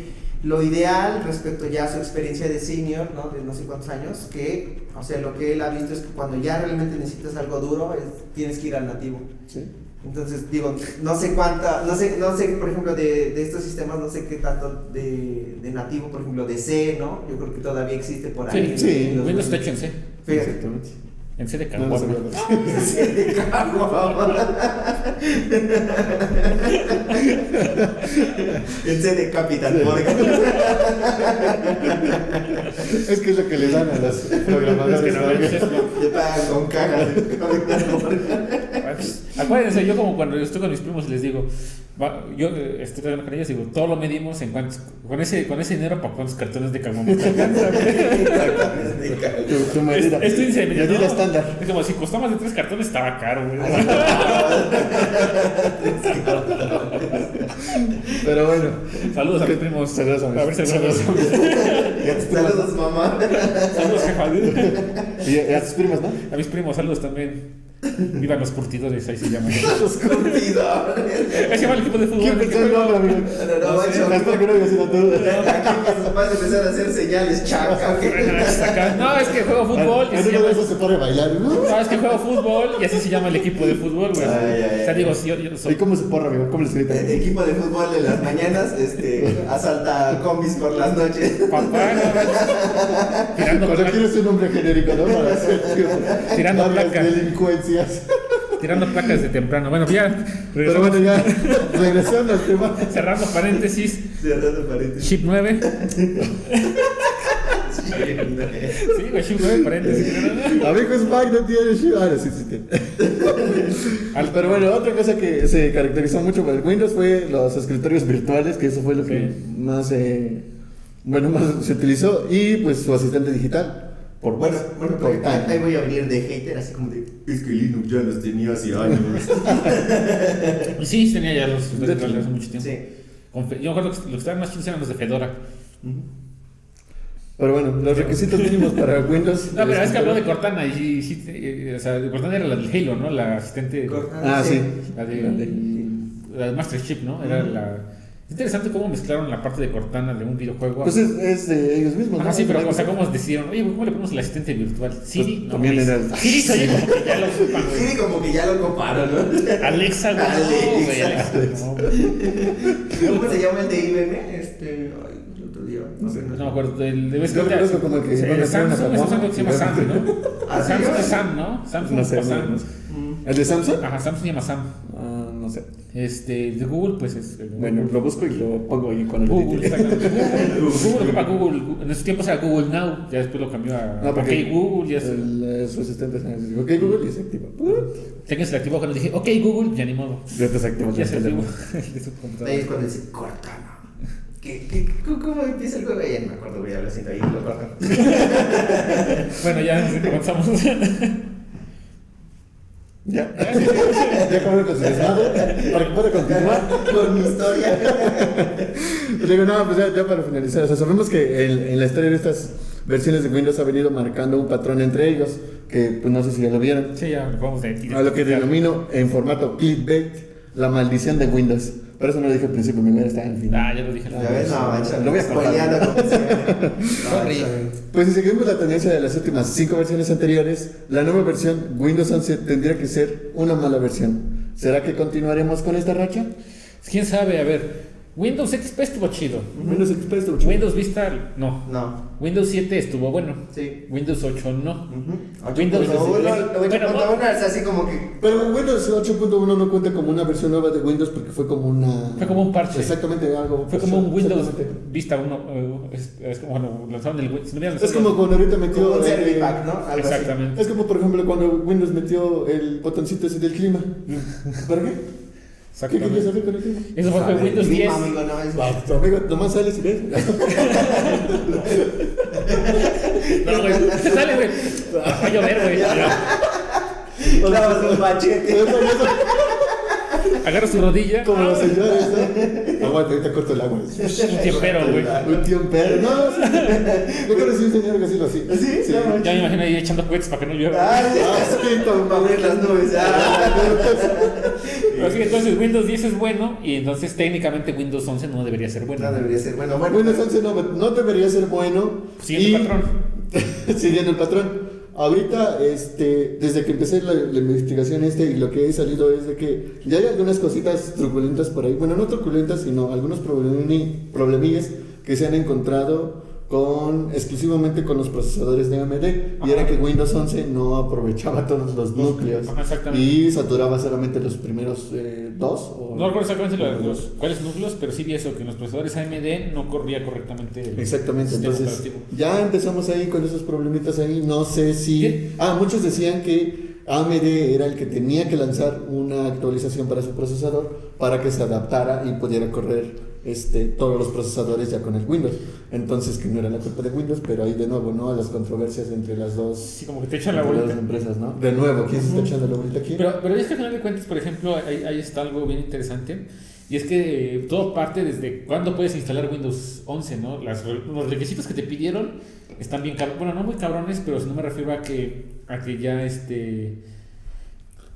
[0.45, 3.31] lo ideal respecto ya a su experiencia de senior, ¿no?
[3.37, 6.09] De no sé cuántos años, que, o sea, lo que él ha visto es que
[6.09, 9.21] cuando ya realmente necesitas algo duro, es- tienes que ir al nativo.
[9.47, 9.65] Sí.
[10.05, 13.99] Entonces, digo, no sé cuánta, no sé, no sé, por ejemplo, de, de estos sistemas,
[13.99, 17.23] no sé qué tanto de, de nativo, por ejemplo, de C, ¿no?
[17.29, 18.75] Yo creo que todavía existe por ahí.
[18.79, 19.91] Sí, Sí, Windows está hecho en C.
[20.25, 20.51] Fíjate.
[20.51, 20.89] Exactamente.
[21.39, 22.31] En C de No, no Caguama.
[22.33, 22.81] sabía.
[22.81, 24.37] Sí, de Caguama.
[28.87, 30.17] En C de Capital Morgan.
[33.09, 34.17] Es que es lo que les dan a los
[34.47, 35.01] programadores.
[35.01, 35.51] Es que no, es.
[36.01, 38.66] Te pagan con cajas de Capital Morgan.
[39.39, 41.47] Acuérdense, yo como cuando estoy con mis primos les digo,
[42.01, 45.47] va- yo eh, estoy trabajando con ellos, digo, todo lo medimos en cuántos, con ese,
[45.47, 49.47] con ese dinero para cuántos cartones de caguama te alcanza, güey?
[49.49, 50.19] Tu, tu medida.
[50.19, 51.45] Esto dice, medida no, estándar.
[51.61, 53.59] Es como si costó más de tres cartones, estaba caro, güey.
[58.25, 58.65] Pero bueno.
[59.15, 59.91] Saludos a mis primos.
[59.91, 63.19] Saludos a mis- a ver si saludos Y Saludos, mamá.
[63.75, 64.27] Saludos, jefa.
[65.31, 66.09] Y a- y tus primas, ¿no?
[66.33, 67.66] A mis primos, saludos también.
[67.99, 69.53] Vivan los curtidores, ahí se llaman.
[69.81, 71.51] Los curtidores.
[71.51, 72.21] Ahí se llama el equipo de fútbol.
[72.23, 73.19] ¿Quién pensó el nombre, amigo?
[73.21, 74.13] No, no, No macho.
[74.15, 75.01] espero que no haya sido que
[76.15, 77.97] vas a empezar a hacer señales chaca.
[78.99, 80.09] No, es que juego fútbol.
[80.13, 81.31] y En se uno llama- de esos se pone a bailar.
[81.41, 81.49] ¿no?
[81.55, 84.27] No, es que juego fútbol y así se llama el equipo de fútbol, güey.
[84.27, 84.99] Ay, ay, O sea, ay.
[84.99, 85.75] digo, si yo, yo ¿Y soy.
[85.77, 86.49] cómo se porra, amigo?
[86.51, 86.95] ¿Cómo les grita?
[86.95, 91.33] El equipo de fútbol de las mañanas este, asalta combis por las noches.
[91.51, 96.37] Papá, no, tirando, Cuando quieres un nombre genérico, ¿no?
[96.37, 97.07] Tirando placas.
[98.61, 99.71] Tirando placas de temprano.
[99.71, 100.25] Bueno, ya.
[100.55, 101.23] Pero bueno, ya,
[101.79, 102.77] regresando al tema.
[102.93, 103.99] Cerrando paréntesis.
[104.23, 105.09] Cerrando paréntesis.
[105.09, 105.61] Chip 9.
[107.87, 110.15] Sí, güey, Chip 9, paréntesis.
[110.65, 111.93] Amigo Spike no tiene shit.
[111.97, 112.65] Ah, no, sí, sí tiene.
[114.35, 118.57] Pero bueno, otra cosa que se caracterizó mucho por el Windows fue los escritorios virtuales,
[118.57, 119.55] que eso fue lo que Sí.
[119.59, 120.43] más, eh,
[121.05, 122.27] bueno, más se utilizó.
[122.31, 123.86] Y pues su asistente digital.
[124.27, 127.07] Por Bueno, bueno, por ahí, ahí voy a venir de hater, así como de.
[127.29, 128.99] Es que Linux ya los tenía hace años.
[130.81, 132.69] Y sí, tenía ya los virtuales hace mucho tiempo.
[132.69, 133.63] Sí.
[133.63, 135.33] Yo me acuerdo que los que estaban más chidos eran los de Fedora.
[137.37, 139.53] Pero bueno, los requisitos mínimos para Windows.
[139.55, 142.49] No, pero es que habló de Cortana y sí, sí, eh, o sea, Cortana era
[142.49, 143.11] la del Halo, ¿no?
[143.11, 143.89] La asistente.
[144.13, 144.61] Ah, sí.
[144.97, 145.23] La de,
[146.37, 147.23] la de Master Chip, ¿no?
[147.23, 147.79] Era la.
[148.27, 150.83] Es interesante cómo mezclaron la parte de Cortana de un videojuego.
[150.83, 152.35] Pues es, es de ellos mismos, Ajá, ¿no?
[152.35, 154.93] sí, pero o sea, cómo decidieron, oye, ¿cómo le ponemos el asistente virtual?
[155.05, 157.63] Siri, no, también era el- Siri, como que ya lo ocupan.
[157.79, 159.67] Sí, como que ya lo comparon, ¿no?
[159.67, 160.25] Alexa, güey.
[160.25, 161.39] no, güey, Alexa.
[161.39, 161.75] Alexa, no.
[163.21, 164.41] ¿Cómo se llama el de IBM?
[164.41, 164.93] Este.
[165.07, 165.81] Ay, el otro día.
[166.01, 166.23] No sé.
[166.23, 169.87] No me acuerdo, el de Yo como que una Samsung es que se llama Sam,
[169.87, 170.15] ¿no?
[170.51, 170.63] Ah.
[170.63, 171.65] Samsung es Sam, ¿no?
[171.65, 172.57] Samsung No o Sam.
[172.57, 173.27] no.
[173.31, 173.85] ¿El de Samsung?
[173.85, 174.59] Ajá, Samsung se llama Sam.
[174.97, 175.63] Ah, no sé.
[175.97, 177.39] Este, el de Google, pues es.
[177.59, 179.67] Bueno, lo busco y lo pongo ahí con el Google.
[179.71, 181.85] Google, Google, Google.
[181.85, 184.93] En esos tiempos era Google Now, ya después lo cambió a No, OK Google.
[184.93, 187.49] Ya se, el, eh, su asistente se dice, ok Google y se activa.
[188.29, 190.21] ya que se le activó cuando dije OK Google, ya ni modo.
[190.39, 190.91] Ya te se activa.
[190.93, 191.43] Ya se el activó
[192.47, 193.79] Ahí es cuando dice Cortana.
[194.43, 196.01] ¿Qué, qué, cómo- ¿Cómo empieza el juego?
[196.03, 197.71] Ya no me acuerdo, voy a lo siento ahí, lo cortan.
[199.43, 200.47] Bueno, ya avanzamos.
[203.07, 203.33] Ya.
[204.31, 205.73] ya con su desmadre.
[205.73, 206.69] Para que pueda continuar.
[206.93, 207.79] Con mi historia.
[209.21, 210.65] Le digo, no, pues ya, ya para finalizar.
[210.65, 212.51] O sea, sabemos que en, en la historia de estas
[212.87, 215.37] versiones de Windows ha venido marcando un patrón entre ellos.
[215.69, 216.97] Que pues no sé si ya lo vieron.
[216.97, 220.13] Sí, ya vamos de A lo que denomino en formato clickbait
[220.55, 221.73] la maldición de Windows.
[221.99, 223.61] Por eso no lo dije al principio, mi está en el final.
[223.65, 224.11] Ah, ya lo dije.
[224.11, 224.99] Ya ves, no, mancha.
[224.99, 226.73] Lo voy a cortar.
[227.93, 232.11] Pues si seguimos la tendencia de las últimas cinco versiones anteriores, la nueva versión Windows
[232.11, 234.53] 11 tendría que ser una mala versión.
[234.55, 236.27] ¿Será que continuaremos con esta racha?
[236.91, 237.41] ¿Quién sabe?
[237.41, 239.41] A ver, Windows XP estuvo chido.
[239.63, 240.51] Windows XP estuvo chido.
[240.51, 241.65] Windows Vista, no.
[241.71, 242.17] No.
[242.19, 243.35] Windows 7 estuvo bueno.
[243.55, 243.85] Sí.
[243.91, 244.73] Windows 8 no.
[244.73, 245.55] Ujú.
[245.55, 248.13] Windows 8.1 Bueno, 8.1 es así como que.
[248.23, 252.15] Pero Windows 8.1 no cuenta como una versión nueva de Windows porque fue como una...
[252.17, 252.81] Fue como un parche.
[252.81, 253.67] Exactamente, algo...
[253.69, 254.49] Fue como un Windows.
[254.91, 255.41] Vista 1.
[255.51, 257.83] eh, es, es como, bueno, lanzaron el Windows.
[257.83, 258.83] Es como cuando ahorita metió...
[258.83, 259.73] Como un eh, servipack, ¿no?
[259.73, 259.99] Algo así.
[260.01, 260.63] Exactamente.
[260.63, 263.79] Es como por ejemplo cuando Windows metió el botoncito ese del clima.
[264.67, 265.16] ¿Para qué?
[265.79, 266.29] ¿Qué Exactamente.
[266.31, 266.63] hacer con el?
[266.97, 267.93] Eso fue con Windows clima, 10.
[267.93, 270.01] amigo, no, es- Tu amigo, nomás sales y ves.
[273.45, 273.73] No, güey.
[274.15, 274.49] Dale, güey.
[274.95, 277.43] Va a llover, güey.
[277.45, 278.57] Un machete.
[280.47, 281.25] Agarra su rodilla.
[281.25, 282.17] Como los señores, ¿no?
[282.87, 283.79] Aguanta, ahorita corto el agua.
[283.79, 285.05] Un tiempero, güey.
[285.35, 286.03] Un tiempero.
[286.03, 286.43] No, sí.
[287.29, 288.43] Yo conocí un señor que así lo hacía.
[288.57, 288.83] ¿Sí?
[288.87, 288.93] Sí.
[288.93, 290.77] No, Ya me imagino ahí echando cohetes para que no llueva.
[290.81, 291.21] Ah, sí.
[291.23, 292.93] Ah, sí, Para abrir las nubes.
[292.99, 293.57] Ah.
[294.97, 298.87] Pero sí, entonces Windows 10 es bueno y entonces técnicamente Windows 11 no debería ser
[298.87, 299.05] bueno.
[299.05, 299.55] No debería ser.
[299.55, 299.97] Bueno, bueno.
[299.97, 302.03] Windows 11 no, no debería ser bueno.
[302.23, 303.17] Siguiendo el patrón.
[303.77, 304.66] Siguiendo el patrón.
[304.97, 309.27] Ahorita, este, desde que empecé la, la investigación este y lo que he salido es
[309.27, 311.75] de que ya hay algunas cositas truculentas por ahí.
[311.75, 314.71] Bueno, no truculentas, sino algunos problemi- problemillas
[315.05, 320.15] que se han encontrado con exclusivamente con los procesadores de AMD y era que Windows
[320.15, 325.61] 11 no aprovechaba todos los núcleos Ajá, y saturaba solamente los primeros eh, dos.
[325.77, 328.47] o- No recuerdo exactamente lo- los los, cuáles núcleos, pero sí vi eso, que en
[328.47, 331.97] los procesadores AMD no corría correctamente el Exactamente, entonces operativo.
[332.17, 335.01] ya empezamos ahí con esos problemitas ahí, no sé si...
[335.01, 335.31] ¿Qué?
[335.39, 337.25] Ah, muchos decían que AMD
[337.55, 342.05] era el que tenía que lanzar una actualización para su procesador para que se adaptara
[342.07, 345.35] y pudiera correr este, todos los procesadores ya con el Windows.
[345.73, 348.15] Entonces que no era la culpa de Windows, pero ahí de nuevo, ¿no?
[348.15, 350.73] Las controversias entre las dos, Sí, como que te echan la las bolita.
[350.79, 351.33] empresas, ¿no?
[351.33, 352.95] De nuevo, ¿quién se está echando la bolita aquí?
[352.97, 355.59] Pero, pero es que al final de cuentas, por ejemplo, ahí, ahí está algo bien
[355.61, 356.27] interesante.
[356.69, 360.43] Y es que eh, todo parte desde cuándo puedes instalar Windows 11, ¿no?
[360.43, 362.21] Las, los requisitos que te pidieron
[362.59, 363.19] están bien cabrones.
[363.21, 366.96] Bueno, no muy cabrones, pero no me refiero a que, a que ya este.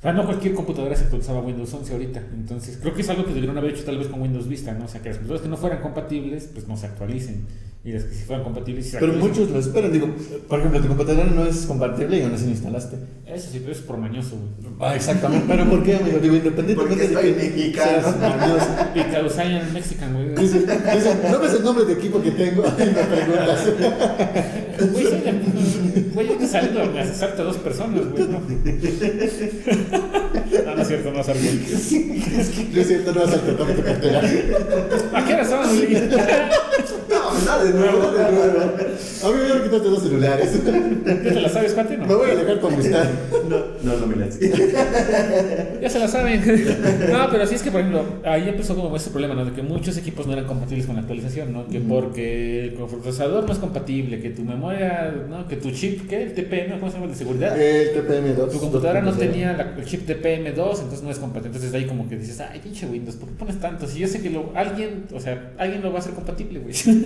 [0.00, 2.22] O sea, no cualquier computadora se actualizaba Windows 11 ahorita.
[2.32, 4.86] Entonces, creo que es algo que debieron haber hecho tal vez con Windows Vista, ¿no?
[4.86, 7.44] O sea, que las computadoras que no fueran compatibles, pues no se actualicen.
[7.84, 9.42] Y las que sí fueran compatibles, sí se Pero actualicen.
[9.42, 10.08] muchos lo esperan, digo,
[10.48, 12.96] por ejemplo, tu computadora no es compatible y aún así lo instalaste.
[13.26, 14.72] Eso sí, pero es por mañoso, güey.
[14.80, 15.44] Ah, exactamente.
[15.46, 16.18] ¿Pero por qué, amigo?
[16.18, 18.08] Digo, independientemente de que mexicano.
[18.08, 20.34] am Mexican, güey.
[20.34, 22.64] Dice, dice, ¿no ves el nombre de equipo que tengo?
[22.78, 23.68] Y me preguntas.
[26.20, 28.28] Güey, yo saliendo me asalta a dos personas, güey.
[28.28, 28.40] No.
[30.80, 31.42] No es cierto, no salgo.
[31.42, 34.20] No es cierto, no salgo, toma tu cartera.
[35.12, 35.68] ¿A qué hora estamos?
[37.10, 38.60] No, nada de nuevo, de nuevo.
[39.24, 40.60] A mí me van a quitar los celulares.
[41.04, 41.96] ¿Ya te la sabes, Pati?
[41.96, 42.06] No.
[42.06, 42.72] Me voy a dejar con.
[42.78, 44.28] No, no, no me la.
[45.80, 46.40] Ya se la saben.
[47.10, 49.44] No, pero sí es que, por ejemplo, ahí empezó como ese problema, ¿no?
[49.44, 51.66] De que muchos equipos no eran compatibles con la actualización, ¿no?
[51.66, 55.48] Que porque el procesador no es compatible, que tu memoria, ¿no?
[55.48, 56.22] Que tu chip, ¿qué?
[56.22, 57.08] El TPM, ¿cómo se llama?
[57.10, 57.60] De seguridad.
[57.60, 58.52] El TPM2.
[58.52, 61.56] Tu computadora no tenía el chip TPM2 entonces no es compatible.
[61.56, 63.88] Entonces ahí como que dices, ay, pinche Windows, ¿por qué pones tanto?
[63.88, 66.72] Si yo sé que alguien, o sea, alguien lo va a hacer compatible, güey.
[66.72, 67.04] Sí.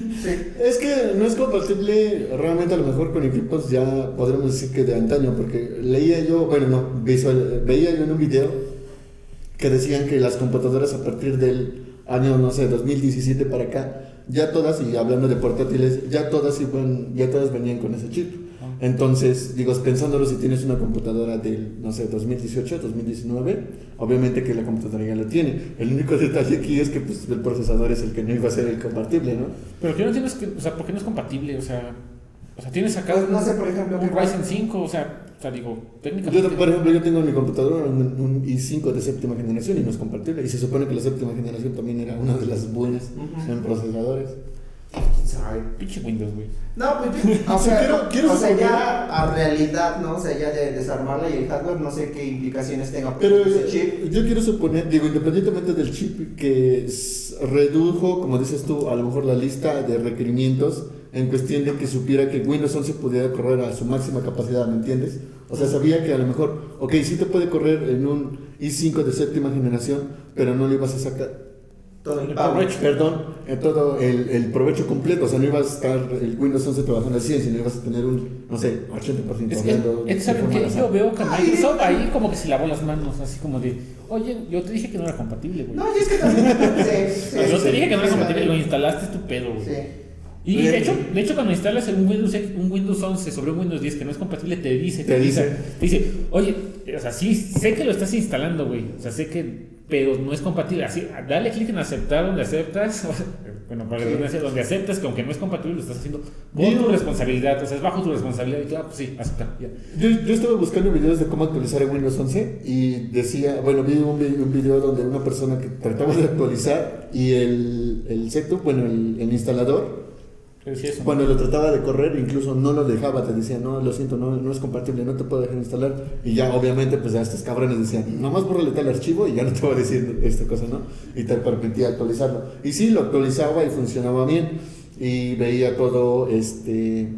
[0.63, 4.85] Es que no es compatible realmente a lo mejor con equipos ya podremos decir que
[4.85, 8.51] de antaño, porque leía yo, bueno, no, veía yo en un video
[9.57, 14.53] que decían que las computadoras a partir del año, no sé, 2017 para acá, ya
[14.53, 18.44] todas, y hablando de portátiles, ya todas, iban, ya todas venían con ese chip.
[18.85, 23.59] Entonces, digo, pensándolo si tienes una computadora del, no sé, 2018, 2019,
[23.97, 25.59] obviamente que la computadora ya lo tiene.
[25.79, 28.51] El único detalle aquí es que pues, el procesador es el que no iba a
[28.51, 29.47] ser el compatible, ¿no?
[29.81, 31.57] Pero que no entiendo es que, o sea, ¿por qué no es compatible?
[31.57, 31.95] O sea,
[32.59, 35.29] o sea tienes acá Pues, no sé, por ejemplo, un qué Ryzen 5, o sea,
[35.39, 36.47] o sea, digo, técnicamente.
[36.47, 39.81] Yo, por ejemplo, yo tengo en mi computadora un, un i5 de séptima generación y
[39.81, 40.45] no es compatible.
[40.45, 43.11] Y se supone que la séptima generación también era una de las buenas
[43.49, 44.29] en procesadores.
[45.25, 45.61] Sabe.
[45.79, 46.47] Pinche Windows, güey.
[46.77, 50.17] No, pues yo, o sea, quiero- quiero o sea, ya a realidad, ¿no?
[50.17, 53.67] O sea, ya de desarmarla y el hardware, no sé qué implicaciones tenga Pero ese
[53.69, 54.11] chip.
[54.11, 56.87] yo quiero suponer, digo, independientemente del chip que
[57.51, 61.87] redujo, como dices tú, a lo mejor la lista de requerimientos en cuestión de que
[61.87, 65.19] supiera que Windows 11 pudiera correr a su máxima capacidad, ¿me entiendes?
[65.49, 69.05] O sea, sabía que a lo mejor, ok, sí te puede correr en un i5
[69.05, 71.54] de séptima generación, pero no le ibas a sacar
[72.05, 72.51] Todo el el power.
[72.53, 72.79] provecho.
[72.81, 76.67] Perdón, en todo el, el provecho completo, o sea, no ibas a estar el Windows
[76.67, 80.05] 11 trabajando al 100, sino ibas a tener un, no sé, 80% Es que, hablando
[80.07, 83.59] es, al Yo veo que Microsoft ahí como que se lavó las manos, así como
[83.59, 83.75] de,
[84.11, 85.77] oye, yo te dije que no era compatible, güey.
[85.77, 86.47] No, y es que también.
[86.79, 88.49] sí, sí, yo sí, te dije que no era sí, compatible, sí.
[88.49, 89.65] lo instalaste, es tu pedo, güey.
[89.65, 89.73] Sí.
[90.47, 93.81] Y de hecho, de hecho, cuando instalas un Windows, un Windows 11 sobre un Windows
[93.81, 95.57] 10 que no es compatible, te dice, Te dice.
[95.81, 96.55] te dice, oye,
[96.95, 100.33] o sea, sí, sé que lo estás instalando, güey, o sea, sé que, pero no
[100.33, 100.85] es compatible.
[100.85, 103.07] Así, dale clic en aceptar donde aceptas,
[103.69, 104.11] bueno, para Sí.
[104.13, 107.63] donde, donde aceptas que aunque no es compatible, lo estás haciendo por Digo- tu responsabilidad,
[107.63, 108.61] o sea, es bajo tu responsabilidad.
[108.71, 109.69] Y ah, pues sí, acepta, ya.
[109.99, 113.95] Yo, yo estaba buscando videos de cómo actualizar el Windows 11 y decía, bueno, vi
[113.95, 114.09] un,
[114.43, 119.17] un video donde una persona que trataba de actualizar y el, el setup, bueno, el,
[119.21, 120.14] el instalador,
[120.65, 121.05] sí, eso.
[121.05, 124.37] cuando lo trataba de correr, incluso no lo dejaba, te decía, no, lo siento, no,
[124.37, 125.95] no es compatible, no te puedo dejar instalar.
[126.25, 129.53] Y ya, obviamente, pues ya estos cabrones decían, nomás bórrale tal archivo y ya no
[129.53, 130.81] te voy a decir esta cosa, ¿no?
[131.15, 132.43] Y te permitía actualizarlo.
[132.63, 134.75] Y sí, lo actualizaba y funcionaba bien.
[134.97, 137.09] Y veía todo, este,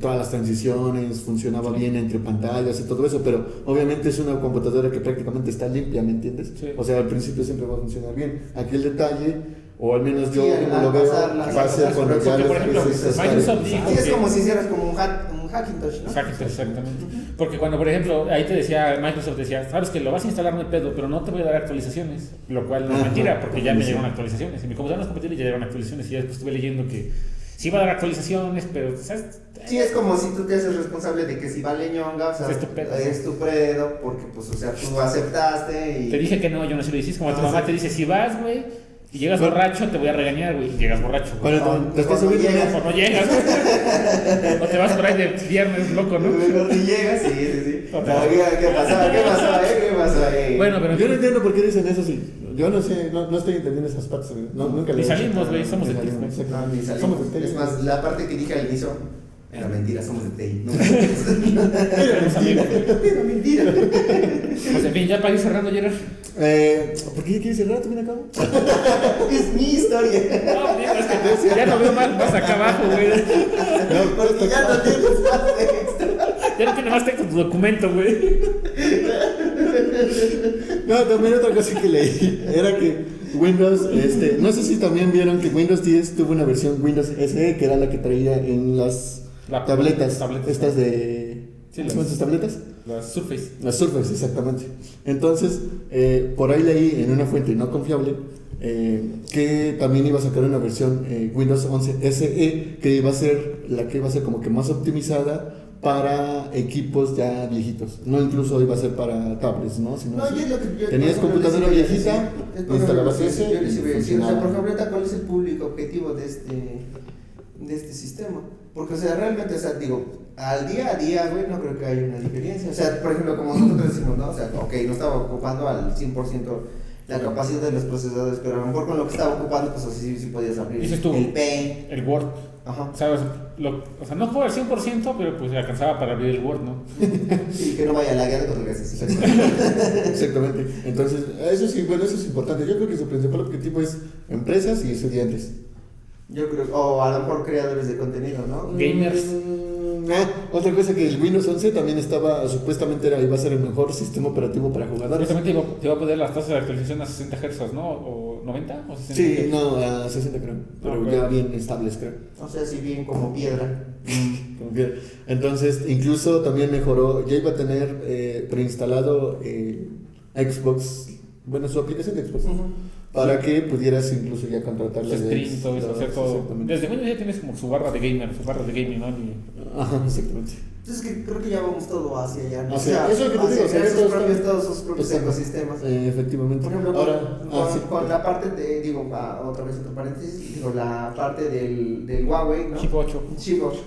[0.00, 4.90] todas las transiciones, funcionaba bien entre pantallas y todo eso, pero obviamente es una computadora
[4.90, 6.52] que prácticamente está limpia, ¿me entiendes?
[6.58, 6.68] Sí.
[6.76, 8.42] O sea, al principio siempre va a funcionar bien.
[8.54, 9.36] Aquí el detalle,
[9.82, 11.94] o al menos yo Sí, como al lo veo, pasar las va a ser cosas,
[11.96, 13.90] cuando ya porque, por ejemplo, Microsoft utilizando.
[13.90, 16.08] Sí, es como si hicieras como un, hack, un Hackintosh, ¿no?
[16.08, 17.04] Exacto, exactamente.
[17.38, 20.52] Porque cuando, por ejemplo, ahí te decía, Microsoft decía, sabes que lo vas a instalar
[20.52, 22.30] no hay pedo, pero no te voy a dar actualizaciones.
[22.48, 24.62] Lo cual no es mentira, porque ya me llegaron actualizaciones.
[24.62, 26.06] En mi computadora no es compatible y ya llegaron actualizaciones.
[26.08, 27.10] Y ya después estuve leyendo que
[27.56, 29.40] sí va a dar actualizaciones, pero, ¿sabes?
[29.66, 32.50] Sí, es como si tú te haces responsable de que si va leñonga, o sea,
[32.50, 32.94] Es tu pedo.
[32.94, 36.10] es tu pedo, porque pues, o sea, tú aceptaste y...
[36.10, 37.18] Te dije que no, yo no sé lo hiciste.
[37.18, 37.66] Como tu Ah, mamá sí.
[37.66, 38.64] te dice, si vas, güey,
[39.12, 40.68] Y llegas borracho, te voy a regañar, güey.
[40.72, 41.32] y Llegas borracho.
[41.40, 41.58] güey.
[41.58, 42.72] Cuando te, te estás subiendo, llegas.
[42.72, 42.78] ¿no?
[42.78, 44.60] O no llegas, güey.
[44.62, 46.28] O te vas por ahí de viernes, loco, ¿no?
[46.28, 47.72] Mejor ni llegas, sí, sí, sí.
[47.90, 48.20] ¿qué pasó?
[48.30, 49.62] ¿Qué pasó?
[49.64, 49.88] eh?
[49.90, 50.30] ¿Qué pasó?
[50.32, 50.54] eh?
[50.56, 52.22] Bueno, pero Yo no entiendo por qué dicen eso, sí.
[52.54, 54.44] Yo no sé, no, no estoy entendiendo esas partes, güey.
[54.54, 55.16] No, nunca Ni le he hecho.
[55.16, 56.42] salimos, güey, somos Ni de salimos, Tisco.
[56.42, 56.66] exacto.
[56.68, 57.00] No, ni salimos.
[57.18, 58.90] Somos de Es más, la parte que dije al inicio
[59.52, 60.62] era mentira, somos de TI.
[60.64, 61.24] No, amigos,
[62.40, 62.58] güey.
[63.10, 63.64] era mentira.
[63.74, 65.92] Pues en fin, ya para ir cerrando, Gerard.
[66.38, 67.82] Eh, ¿Por qué ya quieres cerrar?
[67.82, 68.26] ¿Tú bien acabo?
[69.30, 70.20] Es mi historia.
[70.46, 73.08] No, digo, es que ya lo veo más, más acá abajo, güey.
[73.08, 76.06] No, Porque ya no tienes más texto.
[76.58, 78.40] Ya no tiene más texto tu documento, güey.
[80.86, 85.40] No, también otra cosa que leí era que Windows, este, no sé si también vieron
[85.40, 89.19] que Windows 10 tuvo una versión Windows SE que era la que traía en las
[89.50, 90.48] La- tabletas, tabletas.
[90.48, 92.58] estas de Sí, ¿cómo las- esas tabletas?
[92.86, 93.50] Las Surface.
[93.62, 94.64] Las Surface, exactamente.
[95.04, 98.14] Entonces, eh, por ahí leí en una fuente no confiable
[98.62, 103.12] eh, que también iba a sacar una versión eh, Windows 11 SE que iba a
[103.14, 108.00] ser la que iba a ser como que más optimizada para equipos ya viejitos.
[108.04, 109.96] No incluso iba a ser para tablets, ¿no?
[109.96, 112.32] Sino No, y es lo que yo- tenías computadora viejita,
[112.70, 115.20] instalabas ese Yo les iba a decir, o sea, por ejemplo, ahorita, ¿cuál es el
[115.22, 116.52] público objetivo de este,
[117.60, 118.40] de este sistema?
[118.74, 120.04] Porque, o sea, realmente, o sea, digo,
[120.36, 122.70] al día a día, güey, no creo que haya una diferencia.
[122.70, 124.30] O sea, por ejemplo, como nosotros decimos, ¿no?
[124.30, 126.40] O sea, ok, no estaba ocupando al 100%
[127.08, 129.84] la capacidad de los procesadores, pero a lo mejor con lo que estaba ocupando, pues
[129.84, 131.12] así sí podías abrir Dices tú.
[131.12, 131.90] el Paint.
[131.90, 132.26] El Word.
[132.64, 132.90] Ajá.
[132.94, 133.08] O sea,
[133.58, 136.84] lo- o sea, no juego al 100%, pero pues alcanzaba para abrir el Word, ¿no?
[137.52, 139.02] Sí, que no vaya a laguear con lo que haces.
[139.02, 140.66] Exactamente.
[140.84, 142.66] Entonces, eso sí, bueno, eso es importante.
[142.66, 143.96] Yo creo que su principal objetivo es
[144.28, 145.50] empresas y estudiantes.
[146.32, 148.72] Yo creo, o a lo mejor creadores de contenido, ¿no?
[148.72, 149.24] Gamers.
[149.26, 153.52] Mm, ah, otra cosa que el Windows 11 también estaba, supuestamente era, iba a ser
[153.52, 155.28] el mejor sistema operativo para jugadores.
[155.28, 157.82] Supuestamente iba, te iba a poner las tasas de actualización a 60 Hz, ¿no?
[157.90, 158.86] ¿O 90?
[158.88, 159.50] ¿O 60 Sí, Hz?
[159.50, 162.12] no, a 60 creo, pero ya bien estables creo.
[162.40, 163.86] O sea, si bien como piedra.
[164.58, 164.94] Como que-
[165.26, 169.88] Entonces, incluso también mejoró, ya iba a tener eh, preinstalado eh,
[170.34, 171.08] Xbox,
[171.46, 172.44] bueno, su aplicación de Xbox,
[173.12, 176.32] para que pudieras incluso ya contratar Su las de- stream, todo eso, hacer todo.
[176.34, 176.72] exactamente.
[176.74, 179.08] Desde Windows ya tienes como su barra de gamer, su barra de gaming, ¿no?
[179.08, 179.34] Y-
[179.78, 180.52] Ajá, exactamente.
[180.80, 182.62] Entonces que creo que ya vamos todo hacia allá.
[182.64, 182.74] ¿no?
[182.76, 184.42] Hacia- eso es lo que te hacia digo, o sea, crear ya sus todo propios,
[184.42, 185.82] todos sus propios ecosistemas.
[185.84, 186.64] Eh, efectivamente.
[186.64, 187.86] Por ejemplo, Ahora, con, ah, con- sí.
[187.88, 192.24] con la parte de, digo, ah, otra vez otro paréntesis, digo, la parte del, del
[192.26, 192.76] Huawei, ¿no?
[192.78, 193.22] Chip 8.
[193.36, 193.78] Chip 8.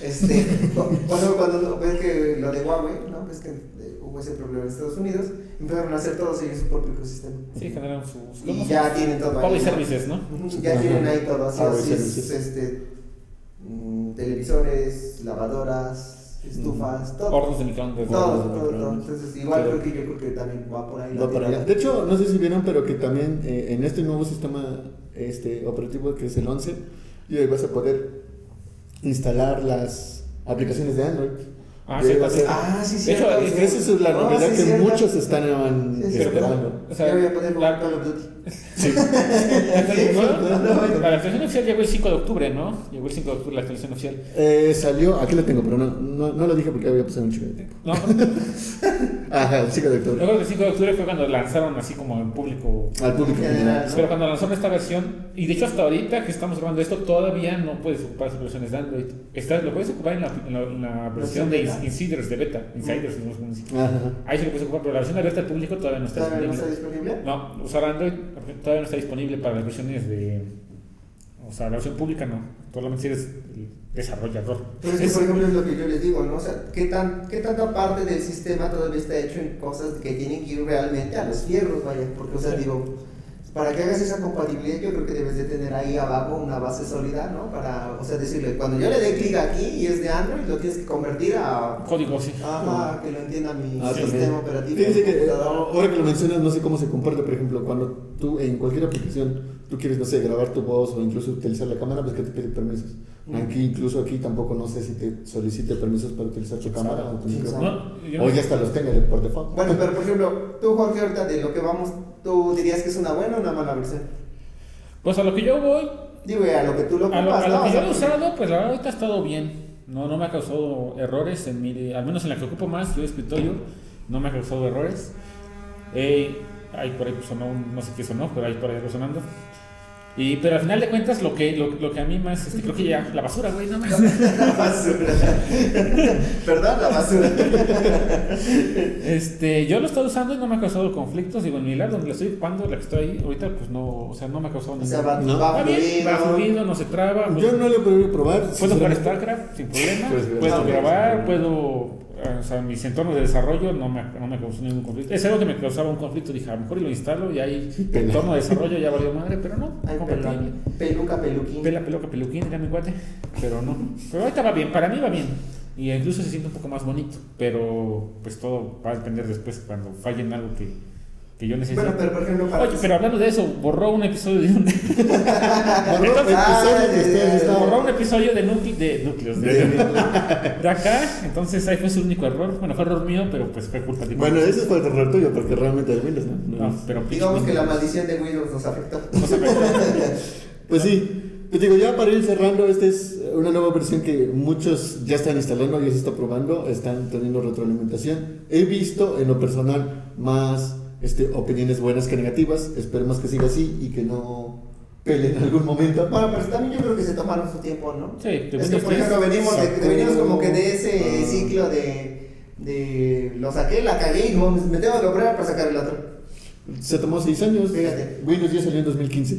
[0.00, 3.26] Este, cuando, cuando ves que lo de Huawei, ¿no?
[3.26, 5.26] Ves que eh, hubo ese problema en Estados Unidos,
[5.60, 7.36] empezaron a hacer todos ellos su propio ecosistema.
[7.58, 8.42] Sí, generan sus.
[8.44, 9.60] Y ¿cómo se ya tienen todo ahí.
[9.60, 10.20] Services, ¿no?
[10.62, 10.80] Ya Ajá.
[10.80, 12.82] tienen ahí todo, así, es, este,
[13.66, 17.30] mm, televisores, lavadoras, estufas, todo.
[17.36, 18.08] Hornos de microondas.
[18.08, 18.92] Todo, todo, todo.
[18.94, 21.14] Entonces, igual Pero- creo que yo creo que también va por ahí.
[21.14, 21.64] la Va.
[21.64, 24.84] De hecho, no sé si vieron, pero que también eh, en este nuevo sistema
[25.14, 26.74] este, operativo que es el 11,
[27.28, 28.22] ya vas a poder
[29.02, 31.30] instalar las aplicaciones de Android.
[31.90, 32.36] Ah, Ya sí, sí.
[32.36, 33.24] ser- Ah, sí, De cierto.
[33.40, 33.62] hecho, sí.
[33.64, 34.84] Esa es la No, novedad sí, que cierto.
[34.84, 35.14] muchos
[36.00, 36.36] Sí, es cierto.
[36.36, 36.72] esperando.
[36.90, 38.22] O sea, ya voy a jugar la- Call of Duty.
[38.76, 38.92] Sí.
[41.00, 42.78] La actualización oficial llegó el 5 de octubre, ¿no?
[42.92, 44.16] Llegó el 5 de octubre la actualización oficial.
[44.36, 47.32] Eh, salió, aquí lo tengo, pero no, no, no lo dije porque había pasado un
[47.32, 47.74] chico de tiempo.
[47.84, 47.94] No,
[49.30, 50.24] Ajá, el 5 de octubre.
[50.24, 52.90] luego el 5 de octubre fue cuando lanzaron así como en público.
[53.02, 53.86] Al público En general.
[53.94, 55.04] Pero cuando lanzaron esta versión,
[55.34, 58.70] y de hecho hasta ahorita que estamos grabando esto, todavía no puedes ocupar esas versiones
[58.70, 59.04] de Android.
[59.34, 61.80] Está, lo puedes ocupar en la, en la- en la versión de beta.
[61.84, 62.62] Insiders de beta.
[62.74, 63.64] Insiders, no sé cómo decir.
[63.78, 63.90] Ajá.
[64.26, 66.46] Ahí sí lo puedes ocupar, pero la versión abierta al público todavía no está ¿Todavía
[66.46, 66.74] no disponible.
[66.78, 67.22] está disponible?
[67.24, 68.12] No, usar Android
[68.62, 70.42] todavía no está disponible para las versiones de.
[71.48, 72.40] O sea, la versión pública no.
[72.72, 73.20] Solamente si eres
[73.54, 74.58] el desarrollador.
[74.82, 76.36] Pero es que, por ejemplo, es lo que yo les digo, ¿no?
[76.36, 80.12] O sea, ¿qué, tan, ¿qué tanta parte del sistema todavía está hecho en cosas que
[80.12, 82.06] tienen que ir realmente a los fierros, vaya?
[82.16, 82.84] Porque, o sea, digo,
[83.54, 86.84] para que hagas esa compatibilidad, yo creo que debes de tener ahí abajo una base
[86.84, 87.50] sólida, ¿no?
[87.50, 90.58] Para, o sea, decirle, cuando yo le dé clic aquí y es de Android, lo
[90.58, 91.82] tienes que convertir a...
[91.88, 92.34] Código, sí.
[92.44, 94.34] Ajá, que lo entienda mi Ah, sistema también.
[94.34, 94.76] operativo.
[94.76, 97.88] Fíjense que ahora que lo mencionas, no sé cómo se comporta, por ejemplo, cuando
[98.20, 101.78] tú en cualquier aplicación tú quieres, no sé, grabar tu voz o incluso utilizar la
[101.78, 102.92] cámara, pues que te pide permisos.
[103.34, 107.18] Aquí, incluso aquí tampoco no sé si te solicite permisos para utilizar tu cámara o
[107.18, 107.82] tu ¿Quién micrófono.
[108.16, 109.54] No, O ya hasta los tenga por default.
[109.54, 111.90] Bueno, pero por ejemplo, tú, Jorge, ahorita de lo que vamos,
[112.24, 114.00] ¿tú dirías que es una buena o una mala versión?
[115.02, 115.88] Pues a lo que yo voy,
[116.24, 117.64] Digo, a lo que tú lo a lo, ocupas, a lo ¿no?
[117.64, 119.76] que yo he usado, pues la verdad ahorita ha estado bien.
[119.86, 122.96] No, no me ha causado errores en mi, al menos en la que ocupo más,
[122.96, 123.52] yo escritorio,
[124.08, 125.12] no me ha causado errores.
[125.94, 126.36] Eh,
[126.74, 129.20] ahí por ahí sonó, un- no sé qué sonó, pero ahí por ahí algo sonando.
[130.18, 132.60] Y, pero al final de cuentas, lo que, lo, lo que a mí más, este,
[132.60, 133.96] creo que ya, la basura, güey, no me La
[134.58, 135.06] basura.
[136.46, 136.78] ¿Verdad?
[136.82, 137.30] La basura.
[139.04, 141.42] Este, yo lo he estado usando y no me ha causado conflictos.
[141.44, 144.08] Digo, en mi lab donde lo estoy ocupando, la que estoy ahí, ahorita, pues no,
[144.08, 145.38] o sea, no me ha causado O ningún sea, va, No.
[145.38, 146.64] va Va bien, va fluido.
[146.64, 147.26] no se traba.
[147.28, 148.42] pues, Yo no lo he podido probar.
[148.58, 148.94] Puedo jugar.
[148.96, 152.07] StarCraft sin problema, Puedes ver puedo grabar, puedo.
[152.40, 155.14] O sea, mis entornos de desarrollo no me, no me causó ningún conflicto.
[155.14, 156.32] Es algo que me causaba un conflicto.
[156.32, 158.06] Dije, a lo mejor y lo instalo y ahí pena.
[158.06, 159.80] entorno de desarrollo ya valió madre, pero no.
[159.86, 159.98] Ay,
[160.78, 161.62] peluca, peluquín.
[161.62, 162.92] Pela, peluca, peluquín, era mi cuate.
[163.40, 163.76] Pero no.
[164.10, 165.26] Pero ahorita va bien, para mí va bien.
[165.76, 167.18] Y incluso se siente un poco más bonito.
[167.36, 170.72] Pero pues todo va a depender después cuando falle en algo que,
[171.38, 171.82] que yo necesito.
[171.82, 172.64] Bueno, pero por ejemplo, para.
[172.64, 174.64] Oye, pero hablando de eso, borró un episodio de un.
[174.64, 179.40] Borró episodio que Ah, estaban- borró un episodio de, núcle- de núcleos.
[179.40, 179.52] De,
[180.62, 181.00] de acá.
[181.24, 182.58] Entonces ahí fue su único error.
[182.58, 185.32] Bueno, fue error mío, pero pues fue culpa de Bueno, ese fue el error tuyo,
[185.32, 186.58] porque realmente de Windows, ¿no?
[186.58, 186.68] No.
[186.70, 189.00] No, pero Digamos que la maldición de Windows nos afectó.
[190.68, 195.06] Pues sí, pues digo, ya para ir cerrando, esta es una nueva versión que muchos
[195.06, 198.18] ya están instalando, ya se está probando, están teniendo retroalimentación.
[198.50, 203.78] He visto en lo personal más este, opiniones buenas que negativas, esperemos que siga así
[203.80, 204.62] y que no
[205.04, 206.08] pele en algún momento.
[206.10, 208.16] Bueno, pero también yo creo que se tomaron su tiempo, ¿no?
[208.20, 211.26] Sí, de Es que, por 10 ejemplo, venimos, de, venimos como que de ese Ah.
[211.26, 215.68] ciclo de, de lo saqué, la cagué y no, me tengo que operar para sacar
[215.68, 216.18] el otro.
[216.80, 218.20] Se tomó 6 años, Fíjate.
[218.26, 219.38] Windows 10 salió en 2015.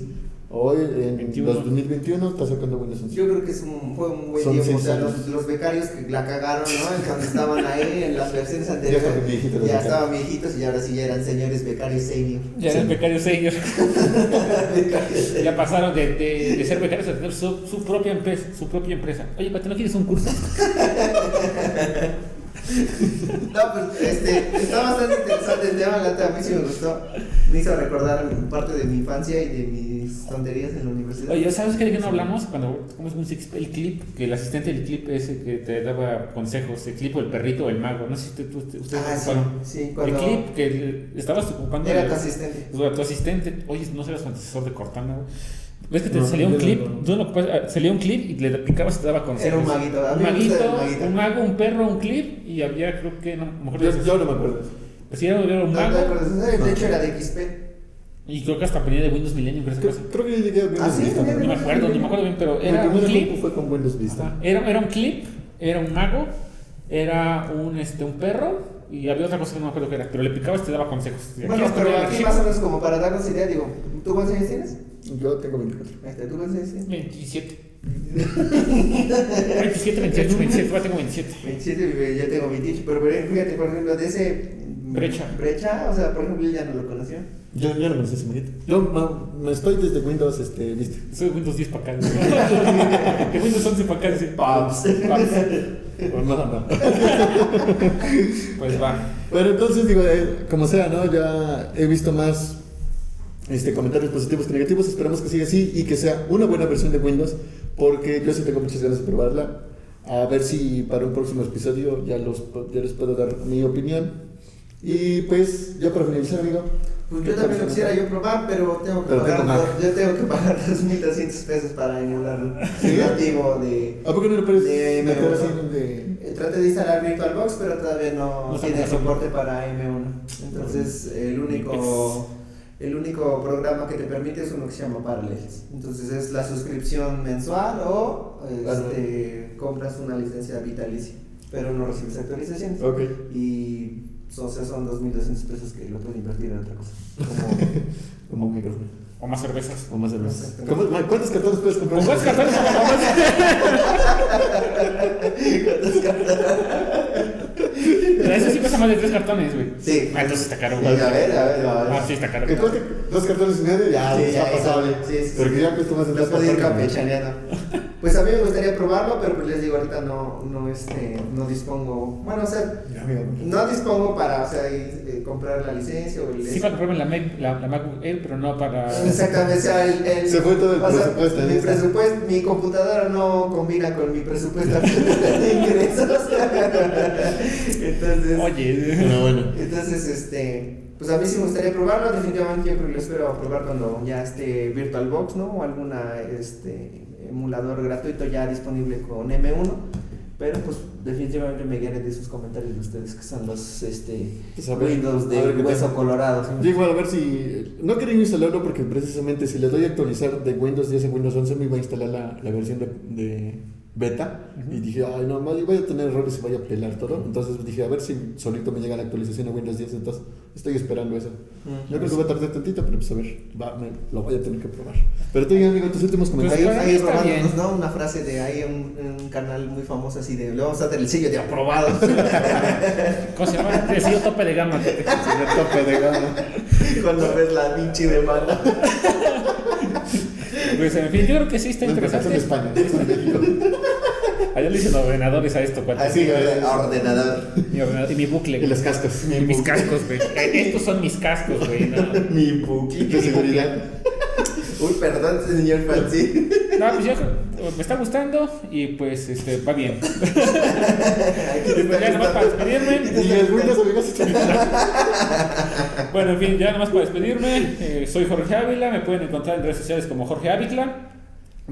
[0.52, 1.54] Hoy, en 21.
[1.54, 3.16] 2021, está sacando 11.
[3.16, 4.78] Yo creo que es un, fue un buen Son tiempo.
[4.78, 7.06] O sea, los, los becarios que la cagaron, ¿no?
[7.06, 9.04] Cuando estaban ahí en las versiones anteriores.
[9.04, 12.42] estaban viejitos ya estaban viejitos y ahora sí ya eran señores becarios senior.
[12.58, 12.90] Ya eran Sí.
[12.90, 13.54] becarios senior.
[15.44, 18.46] Ya pasaron de, de, de ser becarios a tener su, su propia empresa.
[18.58, 19.28] Su propia empresa.
[19.38, 20.30] Oye, Pate, ¿no quieres un curso?
[23.52, 27.02] No, pues este, está bastante interesante el tema, la a mí sí me gustó.
[27.52, 29.64] Me hizo recordar parte de mi infancia y de
[30.10, 31.32] mis tonterías en la universidad.
[31.32, 32.46] Oye, ¿sabes qué de qué no hablamos?
[32.46, 35.84] Cuando ¿cómo es un six- el clip, que el asistente del clip ese que te
[35.84, 38.78] daba consejos, el clip o el perrito o el mago, no sé si tú, tú-
[38.80, 39.44] ustedes Ah, sí, fueron.
[39.64, 42.68] sí, El clip que el- estabas ocupando era tu asistente.
[42.72, 45.28] tu, tu asistente, oye, no serás antecesor de Cortana, güey.
[45.92, 46.82] ¿Ves que te No, salía un clip?
[46.88, 47.24] no.
[47.24, 49.48] Ocupas- ah, salía un clip y le picabas y te daba consejos.
[49.48, 51.06] Era un maguito, Un maguito, maguito.
[51.06, 54.26] un mago, un perro, un clip y había, creo que, no, mejor Yo, yo no
[54.26, 54.60] me acuerdo.
[55.08, 57.69] pues sí, era, era un No, mago no, de hecho era de XP.
[58.30, 60.62] Y creo que hasta venía de Windows Millennium, creo que Creo, creo que yo llegué
[60.62, 61.20] a Windows Ah, sí, Vista.
[61.26, 63.38] tenía No me acuerdo, ni me acuerdo bien, pero era un clip.
[63.42, 64.38] fue con Windows Vista.
[64.42, 65.26] Era, era un clip,
[65.60, 66.28] era un mago,
[66.90, 70.10] era un, este, un perro y había otra cosa que no me acuerdo qué era,
[70.12, 71.34] pero le picabas y te daba consejos.
[71.38, 73.68] Y Bueno, pero aquí más o menos como para darnos idea, digo,
[74.04, 74.78] ¿tú cuántos años tienes?
[75.20, 76.10] Yo tengo 24.
[76.10, 76.88] Este, ¿Tú cuántos años tienes?
[76.88, 77.60] 27.
[77.82, 81.34] 27, 28, 27, ya tengo 27.
[81.46, 84.60] 27, yo tengo 28, pero fíjate, por ejemplo, de ese...
[84.92, 85.26] Brecha.
[85.38, 87.18] Brecha, o sea, por ejemplo, él ya no lo conoció.
[87.54, 88.44] Yo, yo no conocí ese.
[88.68, 90.98] Yo me estoy desde Windows este, Vista.
[91.16, 92.08] Soy Windows 10 para acá.
[93.32, 94.12] De Windows 11 para acá.
[94.12, 94.84] dice, Paps.
[95.08, 95.30] Paps.
[96.14, 96.68] O no, no.
[98.58, 99.10] Pues va.
[99.32, 101.12] Pero entonces digo, eh, como sea, ¿no?
[101.12, 102.58] Ya he visto más
[103.50, 104.88] este, comentarios positivos que negativos.
[104.88, 107.36] Esperamos que siga así y que sea una buena versión de Windows,
[107.78, 109.62] porque yo sí tengo muchas ganas de probarla.
[110.06, 114.29] A ver si para un próximo episodio ya, los, ya les puedo dar mi opinión.
[114.82, 116.64] Y pues, ya para finalizar, amigo.
[117.10, 119.54] Pues ¿qué yo también lo si quisiera yo probar, pero tengo que Pero pagar, tengo
[119.54, 122.98] dos- yo tengo que pagar 2.200 pesos para emular ¿Sí?
[122.98, 124.02] nativo de...
[124.06, 125.34] ¿A poco no lo puedes De meter M1?
[125.34, 125.96] así de.?
[126.22, 130.04] Eh, Traté de instalar VirtualBox, pero todavía no, tiene soporte para M1.
[130.44, 132.28] Entonces, el único,
[132.80, 135.64] el único programa que te permite es uno que se llama Parallels.
[135.74, 141.16] Entonces, es la suscripción mensual o este, compras una licencia vitalicia,
[141.50, 142.80] pero no recibes actualizaciones.
[142.84, 143.00] Ok.
[143.34, 144.04] Y
[144.38, 146.92] o sea, son 2.200 pesos que lo puedo invertir en otra cosa.
[147.18, 147.58] Como,
[148.30, 148.86] Como un micrófono.
[149.22, 149.88] O más cervezas.
[149.92, 150.46] O más cerveza.
[150.48, 150.76] Exactamente.
[150.86, 151.98] ¿Cómo- ma- ¿Cuántos cartones puedes comprar?
[152.00, 152.70] ¿Con cuántos cartones o con
[158.18, 159.74] Pero eso sí pesa más de tres cartones, güey.
[159.82, 160.12] Sí.
[160.16, 160.88] Ah, entonces está caro, güey.
[161.00, 161.94] a ver, a ver, a ver.
[161.94, 162.48] Ah, sí, está caro.
[162.48, 164.96] Que dos cartones y medio, ya, Sí, está ya, pasable.
[165.08, 165.34] sí, sí, sí.
[165.38, 166.94] Pero que ya cuesta más de tres puedo ir cartones.
[166.94, 167.32] campechaneando.
[168.02, 171.46] Pues a mí me gustaría probarlo, pero pues les digo, ahorita no, no, este, no
[171.46, 172.22] dispongo.
[172.24, 172.84] Bueno, o sea,
[173.42, 176.48] no dispongo para, o sea, ir, eh, comprar la licencia o el.
[176.48, 178.88] Sí, para comprarme la, Mac, la, la MacBook Air, pero no para.
[179.06, 181.62] Exactamente, o sea, el, el- Se fue todo el sea, presupuesto Mi eso.
[181.62, 186.22] presupuesto, mi computadora no combina con mi presupuesto de ingresos.
[187.82, 188.96] Entonces, Oye.
[189.00, 189.42] Pero bueno.
[189.58, 193.40] entonces, este, pues a mí sí me gustaría probarlo, definitivamente yo creo que lo espero
[193.40, 195.46] probar cuando ya esté VirtualBox, ¿no?
[195.46, 199.72] O alguna, este, emulador gratuito ya disponible con M1.
[200.38, 204.70] Pero pues definitivamente me guiaré de sus comentarios de ustedes que son los este Pues,
[204.70, 205.96] ver, Windows de hueso tal.
[205.96, 206.46] colorado.
[206.46, 206.50] ¿sí?
[206.62, 207.76] Yo igual a ver si...
[207.84, 211.36] No quería instalarlo porque precisamente si le doy a actualizar de Windows 10 a Windows
[211.36, 213.60] 11 me iba a instalar la, la versión de, de
[213.96, 214.40] beta
[214.72, 217.22] y dije, ay no, mal, voy a tener errores y voy a pelar todo.
[217.26, 220.24] Entonces dije, a ver si solito me llega la actualización a Windows 10, entonces
[220.56, 221.30] estoy esperando eso.
[221.66, 221.92] Mm.
[221.92, 224.36] Yo creo que va a tardar tantito, pero pues a ver, va, me- lo voy
[224.36, 224.96] a tener que probar.
[225.34, 226.70] Pero tú, amigo, tus últimos Ahí, comentarios.
[226.70, 227.58] para ahí robándonos, bien.
[227.58, 227.70] ¿no?
[227.74, 230.98] Una frase de ahí, un, un canal muy famoso así de, le vamos a dar
[231.00, 231.88] el sello de aprobado.
[233.36, 233.86] ¿Cómo se llama?
[233.94, 234.82] El sello tope de gama.
[234.84, 236.36] Señor tope de gama.
[237.04, 238.62] Cuando ves la pinche demanda.
[240.80, 242.36] Pues en fin, yo creo que sí está interesante.
[242.36, 243.40] España, en México.
[244.56, 246.04] Allá le dicen ordenadores a esto, cuate.
[246.04, 247.44] Así, ordenador.
[247.72, 248.58] Mi ordenador- y mi bucle.
[248.58, 249.12] Y los cascos.
[249.26, 250.20] Y mis cascos, güey.
[250.36, 251.88] Estos son mis cascos, güey.
[251.90, 253.06] No, Mi buki.
[253.06, 253.78] De seguridad.
[254.80, 256.50] Uy, perdón, señor Fancy.
[256.80, 257.14] No, pues yo
[257.76, 260.00] me está gustando y pues este va bien.
[260.02, 263.02] Aquí te Y pues ya nomás para despedirme.
[263.22, 264.06] Y el Windows, amigos,
[266.14, 267.76] Bueno, en fin, ya nomás para despedirme.
[267.80, 271.10] eh, soy Jorge Ávila, me pueden encontrar en redes sociales como Jorge Ávila.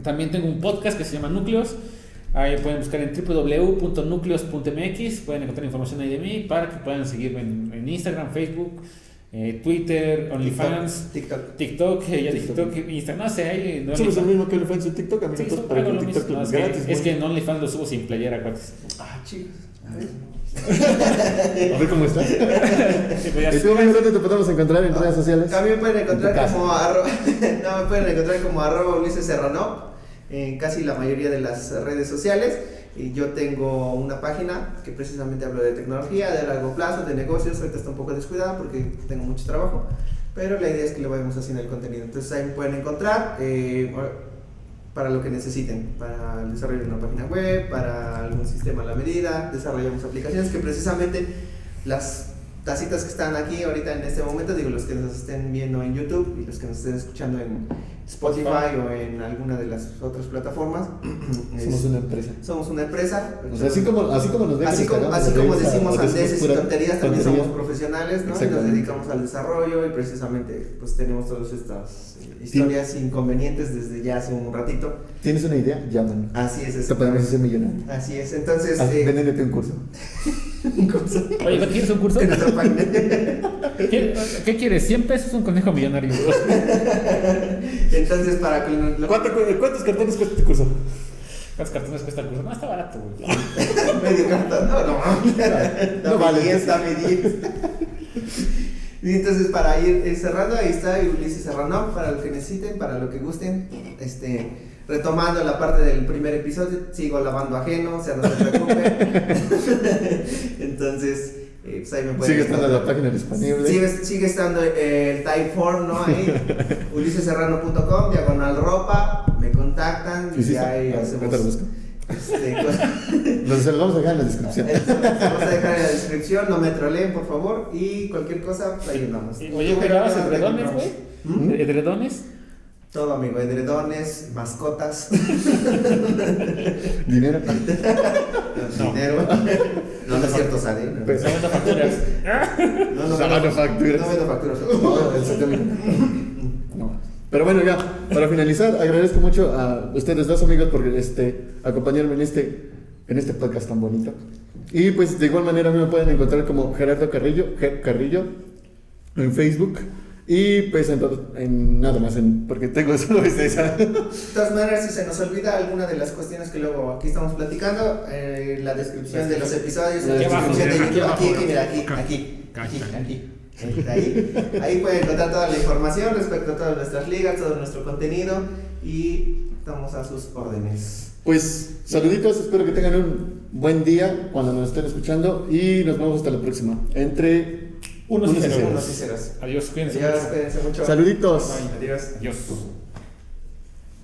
[0.03, 1.75] También tengo un podcast que se llama Núcleos.
[2.33, 5.19] Ahí pueden buscar en www.nucleos.mx.
[5.21, 8.81] Pueden encontrar información ahí de mí para que puedan seguirme en, en Instagram, Facebook,
[9.39, 11.55] eh, Twitter, OnlyFans, TikTok.
[11.57, 12.73] TikTok, eh, ya dije TikTok.
[12.73, 14.27] TikTok, Instagram, no sé, ahí no Somos el OnlyFans.
[14.27, 15.37] mismo que OnlyFans en TikTok, amigos.
[15.37, 15.99] Sí, entonces, hago para que lo.
[15.99, 16.83] TikTok No, es, gratis.
[16.83, 18.73] que, es que en OnlyFans lo subo sin playera, cuates.
[18.99, 19.51] Ah, chicos.
[19.87, 20.07] A ver.
[21.75, 22.25] A ver cómo estás.
[23.21, 25.51] Sí, ¿Y tú, amigo, dónde te podemos encontrar en redes sociales?
[25.51, 27.07] También me pueden encontrar como arroba,
[27.63, 29.91] no, me pueden encontrar como arroba Ulises Serrano
[30.29, 32.57] en casi la mayoría de las redes sociales.
[33.13, 37.57] Yo tengo una página que precisamente hablo de tecnología, de largo plazo, de negocios.
[37.59, 39.85] Ahorita está un poco descuidada porque tengo mucho trabajo.
[40.33, 42.05] Pero la idea es que le vayamos haciendo el contenido.
[42.05, 43.93] Entonces ahí me pueden encontrar eh,
[44.93, 45.95] para lo que necesiten.
[45.99, 49.51] Para el desarrollo de una página web, para algún sistema a la medida.
[49.51, 51.27] Desarrollamos aplicaciones que precisamente
[51.85, 52.33] las
[52.67, 55.95] tacitas que están aquí ahorita en este momento, digo los que nos estén viendo en
[55.95, 57.65] YouTube y los que nos estén escuchando en
[58.05, 60.89] Spotify o en alguna de las otras plataformas.
[61.57, 62.31] Somos es- una empresa.
[62.41, 63.35] somos una empresa.
[63.51, 66.99] O sea, así como, así como nos Así como, así como decimos andeses y tonterías,
[66.99, 67.43] también tontería.
[67.43, 68.35] somos profesionales, ¿no?
[68.45, 74.03] Y nos dedicamos al desarrollo y precisamente pues tenemos todas estas eh, historias inconvenientes desde
[74.03, 74.93] ya hace un ratito.
[75.21, 75.85] ¿Tienes una idea?
[75.89, 76.31] Llámanos.
[76.33, 76.87] Así es.
[76.87, 77.81] Te podemos hacer millonario.
[77.89, 78.77] Así es, entonces...
[78.79, 79.71] Eh, Véndete un curso.
[80.77, 82.19] un curso Oye, ¿qué ¿quieres un curso?
[82.21, 82.75] en nuestra página.
[83.77, 84.13] ¿Qué,
[84.45, 84.89] qué quieres?
[84.89, 86.11] ¿100 pesos un conejo millonario?
[87.91, 90.67] Entonces, para que lo- lo- ¿Cuánto cu- ¿Cuántos cartones cuesta este curso?
[91.55, 92.43] ¿Cuántos cartones cuesta el curso?
[92.43, 93.29] No, está barato, güey.
[94.03, 94.97] medio cartón, no, no, No
[96.11, 96.39] no vale.
[96.39, 97.19] vale, 10, dame 10.
[99.03, 102.97] Y entonces para ir eh, cerrando, ahí está Ulises Serrano, para lo que necesiten, para
[102.99, 103.69] lo que gusten.
[103.99, 104.49] Este,
[104.87, 108.77] retomando la parte del primer episodio, sigo lavando ajeno, o sea, no se preocupen.
[110.59, 111.35] entonces,
[111.65, 113.67] eh, pues ahí me pueden Sigue estando la página disponible.
[113.67, 116.03] Sigue, sigue estando eh, el Typeform, ¿no?
[116.03, 116.33] Ahí,
[116.93, 121.33] uliseserrano.com, diagonal ropa, me contactan y sí, ya ahí ah, hacemos
[122.09, 122.89] este, cosas.
[123.47, 124.69] Los los vamos a dejar en la descripción.
[124.69, 128.41] Esto lo vamos a dejar en la descripción, no me troleen por favor y cualquier
[128.41, 129.37] cosa, pues, ahí andamos.
[129.37, 130.91] Oye, ¿te grabas edredones, güey?
[131.25, 131.51] ¿Mm?
[131.51, 132.21] ¿Edredones?
[132.91, 135.09] Todo amigo, edredones, mascotas,
[137.07, 137.39] Dinero.
[138.79, 138.85] No.
[138.93, 139.27] dinero.
[140.07, 140.85] No, no es cierto, Sade.
[140.91, 141.93] No, Pues- venden facturas.
[142.95, 144.01] no, no, vendo- facturas.
[144.01, 144.57] No vendo facturas.
[144.81, 145.75] No, exactamente.
[146.75, 146.99] No.
[147.29, 147.77] Pero bueno, ya,
[148.13, 152.69] para finalizar, agradezco mucho a ustedes dos amigos por este, acompañarme en este,
[153.09, 154.13] en este podcast tan bonito.
[154.71, 158.23] Y pues de igual manera a mí me pueden encontrar como Gerardo Carrillo, Ger Carrillo,
[159.17, 159.77] en Facebook.
[160.29, 161.01] Y pues en,
[161.37, 163.77] en nada más, en, porque tengo solo esa.
[163.77, 163.85] De
[164.33, 168.03] todas maneras, si se nos olvida alguna de las cuestiones que luego aquí estamos platicando,
[168.09, 172.43] eh, la descripción de los episodios, la descripción de YouTube, aquí, aquí, mira, aquí, aquí,
[172.53, 173.31] aquí, aquí.
[173.87, 178.43] Ahí, ahí pueden encontrar toda la información respecto a todas nuestras ligas, todo nuestro contenido
[178.83, 181.11] y estamos a sus órdenes.
[181.23, 186.17] Pues saluditos, espero que tengan un buen día cuando nos estén escuchando y nos vemos
[186.17, 186.79] hasta la próxima.
[186.93, 187.66] Entre
[188.09, 189.31] Unos y unos y ceros.
[189.41, 190.03] Adiós, cuídense.
[190.03, 190.33] Adiós, mucho.
[190.33, 190.85] cuídense mucho.
[190.85, 191.51] Saluditos.
[191.77, 192.01] Adiós.
[192.17, 192.35] Adiós.